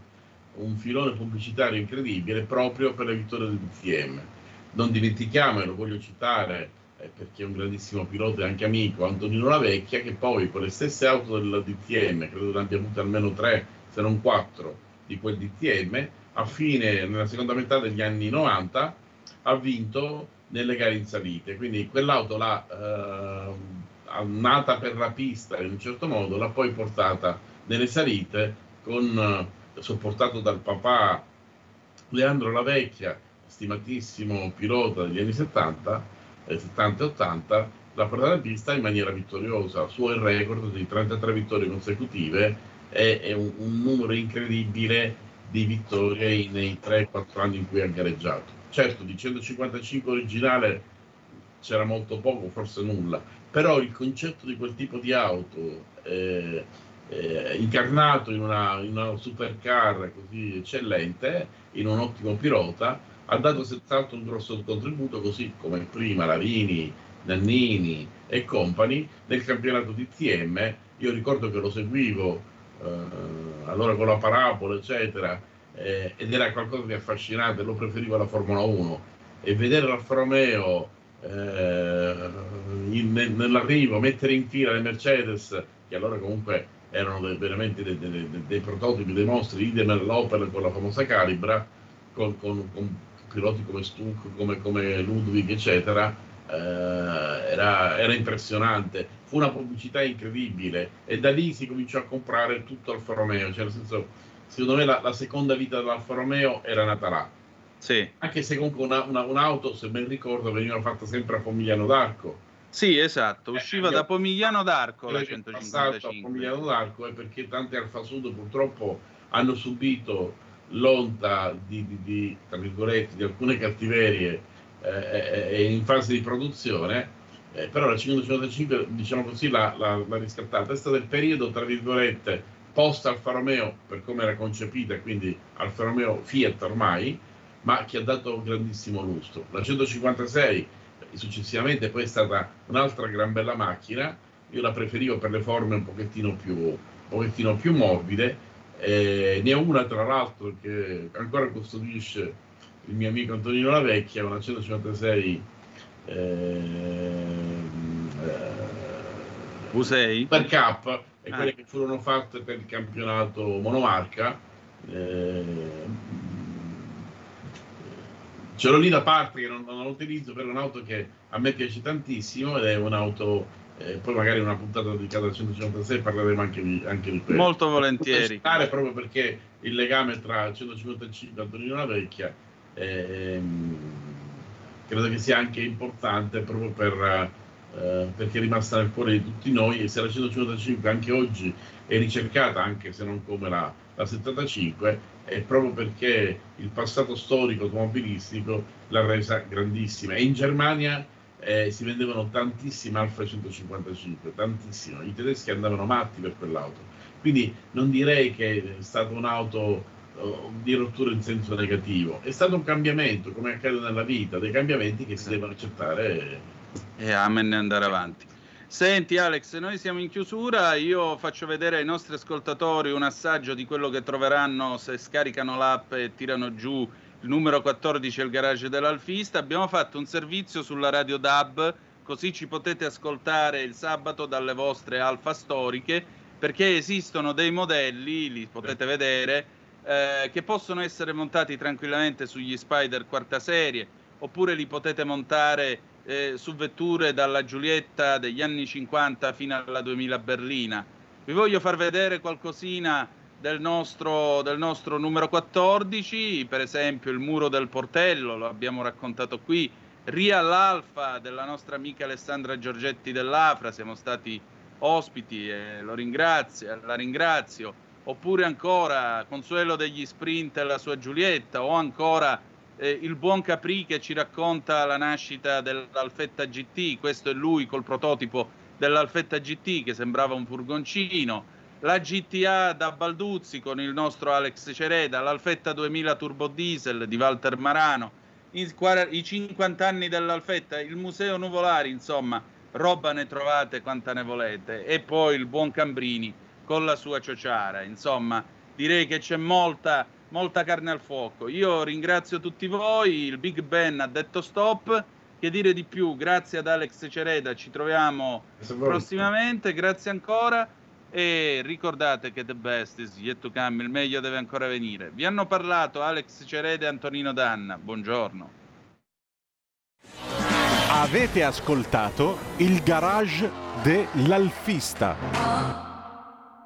un- 0.54 0.76
filone 0.76 1.12
pubblicitario 1.16 1.80
incredibile 1.80 2.42
proprio 2.42 2.94
per 2.94 3.06
le 3.06 3.16
vittorie 3.16 3.46
del 3.48 3.58
DTM. 3.58 4.20
Non 4.72 4.90
dimentichiamo, 4.90 5.60
e 5.60 5.66
lo 5.66 5.74
voglio 5.74 5.98
citare 5.98 6.70
eh, 6.98 7.10
perché 7.14 7.42
è 7.42 7.46
un 7.46 7.52
grandissimo 7.52 8.04
pilota 8.06 8.42
e 8.42 8.44
anche 8.44 8.64
amico, 8.64 9.04
Antonino 9.06 9.48
Lavecchia, 9.48 10.00
che 10.00 10.12
poi 10.14 10.50
con 10.50 10.62
le 10.62 10.70
stesse 10.70 11.06
auto 11.06 11.38
del 11.38 11.62
DTM, 11.64 12.28
credo 12.30 12.52
ne 12.52 12.60
abbia 12.60 12.78
avute 12.78 13.00
almeno 13.00 13.32
tre, 13.32 13.66
se 13.88 14.00
non 14.00 14.20
quattro, 14.20 14.76
di 15.06 15.18
quel 15.18 15.36
DTM, 15.36 16.08
a 16.34 16.44
fine, 16.44 17.06
nella 17.06 17.26
seconda 17.26 17.54
metà 17.54 17.78
degli 17.78 18.00
anni 18.00 18.28
90, 18.28 18.94
ha 19.42 19.54
vinto 19.56 20.28
nelle 20.48 20.76
gare 20.76 20.94
in 20.94 21.06
salite. 21.06 21.56
Quindi 21.56 21.88
quell'auto 21.88 22.36
l'ha 22.36 22.66
eh, 22.68 24.24
nata 24.24 24.78
per 24.78 24.96
la 24.96 25.10
pista 25.10 25.58
in 25.58 25.70
un 25.70 25.78
certo 25.78 26.06
modo, 26.06 26.36
l'ha 26.36 26.48
poi 26.48 26.70
portata 26.70 27.38
nelle 27.66 27.86
salite 27.86 28.54
con 28.82 29.48
sopportato 29.78 30.40
dal 30.40 30.58
papà 30.58 31.22
Leandro 32.10 32.50
Lavecchia, 32.50 33.18
stimatissimo 33.46 34.52
pilota 34.56 35.04
degli 35.04 35.20
anni 35.20 35.32
70, 35.32 36.04
eh, 36.46 36.58
70 36.58 37.02
e 37.02 37.06
80, 37.06 37.70
l'ha 37.94 38.06
portata 38.06 38.34
in 38.34 38.40
pista 38.40 38.74
in 38.74 38.82
maniera 38.82 39.10
vittoriosa. 39.10 39.88
Suo 39.88 40.10
il 40.10 40.20
record 40.20 40.72
di 40.72 40.86
33 40.86 41.32
vittorie 41.32 41.68
consecutive 41.68 42.56
è, 42.88 43.20
è 43.22 43.32
un, 43.32 43.52
un 43.58 43.82
numero 43.82 44.12
incredibile 44.12 45.30
di 45.52 45.64
vittorie 45.66 46.48
nei 46.48 46.78
3-4 46.82 47.40
anni 47.40 47.58
in 47.58 47.68
cui 47.68 47.82
ha 47.82 47.86
gareggiato. 47.86 48.60
Certo, 48.70 49.04
di 49.04 49.16
155 49.16 50.10
originale 50.10 50.82
c'era 51.60 51.84
molto 51.84 52.18
poco, 52.18 52.48
forse 52.48 52.82
nulla, 52.82 53.22
però 53.50 53.78
il 53.78 53.92
concetto 53.92 54.46
di 54.46 54.56
quel 54.56 54.74
tipo 54.74 54.96
di 54.96 55.12
auto 55.12 55.84
eh, 56.04 56.64
eh, 57.08 57.56
incarnato 57.58 58.32
in 58.32 58.40
una, 58.40 58.80
in 58.80 58.96
una 58.96 59.16
supercar 59.16 60.10
così 60.14 60.56
eccellente, 60.56 61.46
in 61.72 61.86
un 61.86 61.98
ottimo 61.98 62.34
pilota, 62.34 62.98
ha 63.26 63.36
dato 63.36 63.62
senz'altro 63.62 64.16
un 64.16 64.24
grosso 64.24 64.60
contributo, 64.64 65.20
così 65.20 65.52
come 65.58 65.80
prima 65.80 66.24
Larini, 66.24 66.92
Nannini 67.24 68.08
e 68.26 68.44
compagni 68.44 69.06
nel 69.26 69.44
campionato 69.44 69.92
di 69.92 70.08
TM. 70.08 70.74
Io 70.98 71.12
ricordo 71.12 71.50
che 71.50 71.58
lo 71.58 71.70
seguivo 71.70 72.50
eh, 72.84 73.70
allora 73.70 73.94
con 73.94 74.06
la 74.06 74.16
parabola, 74.16 74.74
eccetera, 74.74 75.40
eh, 75.74 76.14
ed 76.16 76.32
era 76.32 76.52
qualcosa 76.52 76.84
di 76.84 76.92
affascinante, 76.92 77.62
lo 77.62 77.74
preferivo 77.74 78.14
alla 78.14 78.26
Formula 78.26 78.60
1 78.60 79.00
e 79.42 79.54
vedere 79.54 79.86
l'Alfa 79.86 80.14
Romeo 80.14 80.88
eh, 81.22 82.14
in, 82.90 83.12
nell'arrivo, 83.36 83.98
mettere 83.98 84.34
in 84.34 84.48
fila 84.48 84.72
le 84.72 84.80
Mercedes, 84.80 85.62
che 85.88 85.96
allora 85.96 86.16
comunque 86.16 86.66
erano 86.90 87.20
de, 87.20 87.36
veramente 87.36 87.82
dei, 87.82 87.98
dei, 87.98 88.10
dei, 88.10 88.44
dei, 88.46 88.60
prototipi, 88.60 89.12
dei 89.12 89.24
mostri, 89.24 89.68
idem 89.68 89.90
all'Opel 89.90 90.50
con 90.52 90.62
la 90.62 90.70
famosa 90.70 91.06
Calibra, 91.06 91.66
con, 92.12 92.38
con, 92.38 92.68
con 92.72 92.96
piloti 93.32 93.64
come 93.64 93.82
Stuck, 93.82 94.36
come, 94.36 94.60
come 94.60 95.00
Ludwig, 95.00 95.50
eccetera, 95.50 96.14
era, 96.56 97.98
era, 97.98 98.14
impressionante. 98.14 99.06
Fu 99.24 99.36
una 99.36 99.50
pubblicità 99.50 100.02
incredibile 100.02 100.90
e 101.04 101.18
da 101.18 101.30
lì 101.30 101.52
si 101.52 101.66
cominciò 101.66 101.98
a 101.98 102.02
comprare 102.02 102.64
tutto 102.64 102.92
Alfa 102.92 103.14
Romeo, 103.14 103.52
cioè 103.52 103.64
nel 103.64 103.72
senso, 103.72 104.06
secondo 104.46 104.76
me 104.76 104.84
la, 104.84 105.00
la 105.02 105.12
seconda 105.12 105.54
vita 105.54 105.78
dell'Alfa 105.78 106.14
Romeo 106.14 106.62
era 106.64 106.84
nata 106.84 107.08
là. 107.08 107.30
Sì. 107.78 108.08
Anche 108.18 108.42
se 108.42 108.56
comunque 108.56 108.84
una, 108.84 109.02
una, 109.02 109.22
un'auto, 109.22 109.74
se 109.74 109.88
ben 109.88 110.06
ricordo, 110.06 110.52
veniva 110.52 110.80
fatta 110.80 111.04
sempre 111.04 111.36
a 111.36 111.40
Pomigliano 111.40 111.86
d'Arco. 111.86 112.50
Sì, 112.68 112.96
esatto, 112.96 113.52
eh, 113.52 113.56
usciva 113.56 113.88
eh, 113.88 113.92
da 113.92 114.04
Pomigliano 114.04 114.62
d'Arco 114.62 115.10
la 115.10 115.24
155. 115.24 116.18
a 116.18 116.22
Pomigliano 116.22 116.64
d'Arco 116.64 117.06
è 117.06 117.12
perché 117.12 117.48
tante 117.48 117.76
Alfa 117.76 118.02
Sud 118.02 118.32
purtroppo 118.32 119.00
hanno 119.30 119.54
subito 119.54 120.34
l'onta 120.68 121.54
di, 121.66 121.86
di, 121.86 121.98
di, 122.02 122.36
tra 122.48 122.56
virgolette, 122.56 123.16
di 123.16 123.22
alcune 123.24 123.58
cattiverie 123.58 124.50
eh, 124.82 125.48
eh, 125.50 125.72
in 125.72 125.84
fase 125.84 126.12
di 126.12 126.20
produzione, 126.20 127.20
eh, 127.52 127.68
però 127.68 127.88
la 127.88 127.96
555, 127.96 128.86
diciamo 128.90 129.24
così, 129.24 129.48
l'ha 129.48 130.06
riscattata. 130.10 130.72
È 130.72 130.76
stato 130.76 130.96
il 130.96 131.04
periodo, 131.04 131.50
tra 131.50 131.64
virgolette, 131.64 132.42
post 132.72 133.06
Alfa 133.06 133.32
Romeo, 133.32 133.74
per 133.86 134.04
come 134.04 134.22
era 134.22 134.34
concepita, 134.36 134.98
quindi 134.98 135.36
Alfa 135.54 135.84
Romeo 135.84 136.20
Fiat 136.22 136.62
ormai, 136.62 137.18
ma 137.62 137.84
che 137.84 137.98
ha 137.98 138.02
dato 138.02 138.42
grandissimo 138.42 139.02
lustro. 139.02 139.44
La 139.50 139.62
156 139.62 140.66
successivamente 141.14 141.90
poi 141.90 142.04
è 142.04 142.06
stata 142.06 142.50
un'altra 142.66 143.06
gran 143.06 143.32
bella 143.32 143.54
macchina, 143.54 144.16
io 144.50 144.60
la 144.60 144.72
preferivo 144.72 145.18
per 145.18 145.30
le 145.30 145.40
forme 145.40 145.76
un 145.76 145.84
pochettino 145.84 146.34
più, 146.34 146.56
un 146.56 146.76
pochettino 147.08 147.56
più 147.56 147.74
morbide, 147.74 148.50
eh, 148.78 149.40
ne 149.44 149.54
ho 149.54 149.60
una 149.60 149.84
tra 149.84 150.04
l'altro 150.04 150.54
che 150.60 151.10
ancora 151.12 151.46
custodisce 151.48 152.34
il 152.86 152.94
mio 152.94 153.08
amico 153.08 153.34
Antonino 153.34 153.70
La 153.70 153.80
Vecchia, 153.80 154.24
una 154.24 154.40
156 154.40 155.42
eh, 156.06 156.60
V6 159.72 160.26
per 160.26 160.44
K 160.44 160.54
e 161.22 161.30
ah. 161.30 161.36
quelle 161.36 161.54
che 161.54 161.64
furono 161.64 161.98
fatte 161.98 162.40
per 162.40 162.56
il 162.56 162.66
campionato 162.66 163.42
monomarca. 163.58 164.38
Eh, 164.90 165.44
ce 168.56 168.68
l'ho 168.68 168.78
lì 168.78 168.88
da 168.88 169.02
parte 169.02 169.40
che 169.40 169.48
non, 169.48 169.64
non 169.64 169.86
utilizzo 169.86 170.32
per 170.32 170.46
un'auto 170.46 170.82
che 170.82 171.08
a 171.30 171.38
me 171.38 171.52
piace 171.52 171.80
tantissimo 171.80 172.58
ed 172.58 172.64
è 172.64 172.76
un'auto 172.76 173.60
eh, 173.78 173.94
poi 173.94 174.14
magari 174.14 174.40
una 174.40 174.54
puntata 174.54 174.90
dedicata 174.90 175.26
al 175.26 175.34
156 175.34 176.00
parleremo 176.00 176.40
anche 176.40 176.62
di, 176.62 176.82
anche 176.86 177.10
di 177.10 177.22
quello. 177.22 177.42
Molto 177.42 177.68
volentieri. 177.68 178.38
proprio 178.68 178.92
perché 178.92 179.38
il 179.60 179.74
legame 179.74 180.20
tra 180.20 180.52
155 180.52 181.40
e 181.40 181.44
Antonino 181.44 181.74
La 181.76 181.86
Vecchia 181.86 182.34
ehm, 182.74 183.76
credo 184.86 185.08
che 185.08 185.18
sia 185.18 185.38
anche 185.38 185.60
importante 185.60 186.40
proprio 186.40 186.70
per, 186.70 187.30
eh, 187.74 188.12
perché 188.14 188.38
è 188.38 188.40
rimasta 188.40 188.76
nel 188.76 188.90
cuore 188.92 189.12
di 189.12 189.24
tutti 189.24 189.50
noi 189.50 189.80
e 189.80 189.88
se 189.88 190.00
la 190.00 190.08
155 190.08 190.90
anche 190.90 191.12
oggi 191.12 191.54
è 191.86 191.98
ricercata, 191.98 192.62
anche 192.62 192.92
se 192.92 193.04
non 193.04 193.24
come 193.24 193.48
la, 193.48 193.72
la 193.94 194.06
75, 194.06 195.00
è 195.24 195.40
proprio 195.40 195.72
perché 195.72 196.38
il 196.56 196.68
passato 196.68 197.14
storico 197.14 197.64
automobilistico 197.64 198.64
l'ha 198.88 199.04
resa 199.04 199.38
grandissima. 199.38 200.14
E 200.14 200.22
in 200.22 200.32
Germania 200.32 201.04
eh, 201.40 201.70
si 201.70 201.84
vendevano 201.84 202.28
tantissime 202.30 202.98
Alfa 203.00 203.24
155, 203.24 204.34
tantissime. 204.34 205.04
I 205.04 205.14
tedeschi 205.14 205.50
andavano 205.50 205.84
matti 205.84 206.20
per 206.20 206.34
quell'auto. 206.38 206.80
Quindi 207.20 207.54
non 207.72 207.90
direi 207.90 208.34
che 208.34 208.76
è 208.78 208.82
stata 208.82 209.12
un'auto 209.12 209.84
di 210.62 210.74
rottura 210.74 211.10
in 211.10 211.22
senso 211.22 211.54
negativo. 211.54 212.20
È 212.22 212.30
stato 212.30 212.54
un 212.54 212.64
cambiamento, 212.64 213.32
come 213.32 213.54
accade 213.54 213.80
nella 213.80 214.02
vita, 214.02 214.38
dei 214.38 214.50
cambiamenti 214.50 215.04
che 215.06 215.16
si 215.16 215.28
devono 215.30 215.52
accettare. 215.52 216.40
E 216.96 217.12
amen 217.12 217.52
andare 217.52 217.84
avanti. 217.84 218.26
Senti 218.66 219.18
Alex, 219.18 219.58
noi 219.58 219.76
siamo 219.76 220.00
in 220.00 220.08
chiusura, 220.08 220.74
io 220.74 221.18
faccio 221.18 221.46
vedere 221.46 221.76
ai 221.76 221.84
nostri 221.84 222.14
ascoltatori 222.14 222.90
un 222.90 223.02
assaggio 223.02 223.52
di 223.52 223.66
quello 223.66 223.90
che 223.90 224.02
troveranno 224.02 224.78
se 224.78 224.96
scaricano 224.96 225.58
l'app 225.58 225.92
e 225.92 226.12
tirano 226.14 226.54
giù 226.54 226.88
il 227.22 227.28
numero 227.28 227.62
14 227.62 228.20
è 228.20 228.24
il 228.24 228.30
garage 228.30 228.68
dell'Alfista. 228.68 229.38
Abbiamo 229.38 229.68
fatto 229.68 229.96
un 229.96 230.06
servizio 230.06 230.64
sulla 230.64 230.90
radio 230.90 231.18
DAB, 231.18 231.74
così 232.02 232.32
ci 232.32 232.48
potete 232.48 232.84
ascoltare 232.84 233.62
il 233.62 233.74
sabato 233.74 234.26
dalle 234.26 234.54
vostre 234.54 234.98
alfa 234.98 235.32
storiche, 235.32 236.04
perché 236.36 236.76
esistono 236.76 237.32
dei 237.32 237.52
modelli, 237.52 238.32
li 238.32 238.48
potete 238.50 238.84
vedere, 238.86 239.46
eh, 239.84 240.30
che 240.32 240.42
possono 240.42 240.80
essere 240.80 241.12
montati 241.12 241.56
tranquillamente 241.56 242.26
sugli 242.26 242.56
Spider 242.56 243.06
quarta 243.06 243.40
serie, 243.40 243.86
oppure 244.18 244.54
li 244.54 244.66
potete 244.66 245.04
montare 245.04 245.80
eh, 246.04 246.34
su 246.36 246.54
vetture 246.54 247.12
dalla 247.12 247.44
Giulietta 247.44 248.18
degli 248.18 248.42
anni 248.42 248.66
50 248.66 249.32
fino 249.32 249.56
alla 249.56 249.80
2000 249.80 250.18
berlina. 250.18 250.84
Vi 251.24 251.32
voglio 251.32 251.60
far 251.60 251.76
vedere 251.76 252.20
qualcosina 252.20 253.08
del 253.40 253.60
nostro, 253.60 254.42
del 254.42 254.58
nostro 254.58 254.98
numero 254.98 255.28
14, 255.28 256.46
per 256.48 256.60
esempio 256.60 257.10
il 257.10 257.18
muro 257.18 257.48
del 257.48 257.68
portello, 257.68 258.36
lo 258.36 258.46
abbiamo 258.46 258.82
raccontato 258.82 259.40
qui, 259.40 259.70
Real 260.04 260.52
Alfa 260.52 261.18
della 261.18 261.44
nostra 261.44 261.76
amica 261.76 262.04
Alessandra 262.04 262.58
Giorgetti 262.58 263.12
dell'Afra, 263.12 263.72
siamo 263.72 263.94
stati 263.94 264.40
ospiti 264.78 265.48
e 265.48 265.80
lo 265.80 265.94
ringrazio, 265.94 266.80
la 266.84 266.94
ringrazio, 266.94 267.74
oppure 268.04 268.44
ancora 268.44 269.24
Consuelo 269.28 269.76
degli 269.76 270.04
Sprint 270.04 270.56
e 270.56 270.64
la 270.64 270.78
sua 270.78 270.98
Giulietta, 270.98 271.62
o 271.62 271.70
ancora 271.70 272.40
eh, 272.76 272.98
il 273.00 273.14
buon 273.14 273.42
Capri 273.42 273.86
che 273.86 274.00
ci 274.00 274.12
racconta 274.12 274.84
la 274.84 274.96
nascita 274.96 275.60
dell'Alfetta 275.60 276.44
GT, 276.46 276.98
questo 276.98 277.30
è 277.30 277.32
lui 277.32 277.66
col 277.66 277.84
prototipo 277.84 278.60
dell'Alfetta 278.76 279.38
GT 279.38 279.84
che 279.84 279.94
sembrava 279.94 280.34
un 280.34 280.46
furgoncino, 280.46 281.60
la 281.80 281.98
GTA 281.98 282.72
da 282.72 282.92
Balduzzi 282.92 283.60
con 283.60 283.80
il 283.80 283.92
nostro 283.92 284.32
Alex 284.32 284.72
Cereda, 284.74 285.20
l'Alfetta 285.20 285.72
2000 285.72 286.14
Turbo 286.16 286.48
Diesel 286.48 287.06
di 287.06 287.16
Walter 287.16 287.56
Marano, 287.56 288.10
i, 288.52 288.72
i 289.10 289.24
50 289.24 289.86
anni 289.86 290.08
dell'Alfetta, 290.08 290.80
il 290.80 290.96
Museo 290.96 291.36
Nuvolari, 291.36 291.90
insomma, 291.90 292.42
roba 292.72 293.12
ne 293.12 293.26
trovate 293.26 293.80
quanta 293.80 294.12
ne 294.12 294.22
volete, 294.22 294.84
e 294.84 295.00
poi 295.00 295.36
il 295.36 295.46
buon 295.46 295.70
Cambrini 295.70 296.32
con 296.64 296.84
la 296.84 296.96
sua 296.96 297.20
ciociara, 297.20 297.82
insomma, 297.82 298.44
direi 298.74 299.06
che 299.06 299.18
c'è 299.18 299.36
molta 299.36 300.06
molta 300.32 300.64
carne 300.64 300.90
al 300.90 301.00
fuoco. 301.00 301.48
Io 301.48 301.84
ringrazio 301.84 302.40
tutti 302.40 302.66
voi, 302.66 303.26
il 303.26 303.38
Big 303.38 303.62
Ben 303.62 304.00
ha 304.00 304.06
detto 304.06 304.40
stop. 304.40 305.04
Che 305.38 305.50
dire 305.50 305.72
di 305.72 305.82
più? 305.82 306.16
Grazie 306.16 306.58
ad 306.58 306.68
Alex 306.68 307.08
Cereda, 307.10 307.56
ci 307.56 307.70
troviamo 307.70 308.44
prossimamente, 308.78 309.72
grazie 309.72 310.12
ancora 310.12 310.68
e 311.10 311.62
ricordate 311.64 312.32
che 312.32 312.44
the 312.44 312.54
best 312.54 313.00
is 313.00 313.18
yet 313.18 313.40
to 313.40 313.50
come, 313.50 313.82
il 313.82 313.90
meglio 313.90 314.20
deve 314.20 314.36
ancora 314.36 314.68
venire. 314.68 315.10
Vi 315.12 315.24
hanno 315.24 315.46
parlato 315.46 316.00
Alex 316.00 316.44
Cereda 316.46 316.86
e 316.86 316.88
Antonino 316.88 317.32
Danna. 317.32 317.76
Buongiorno. 317.76 318.50
Avete 320.90 321.42
ascoltato 321.42 322.38
il 322.58 322.80
garage 322.84 323.50
dell'Alfista. 323.82 325.91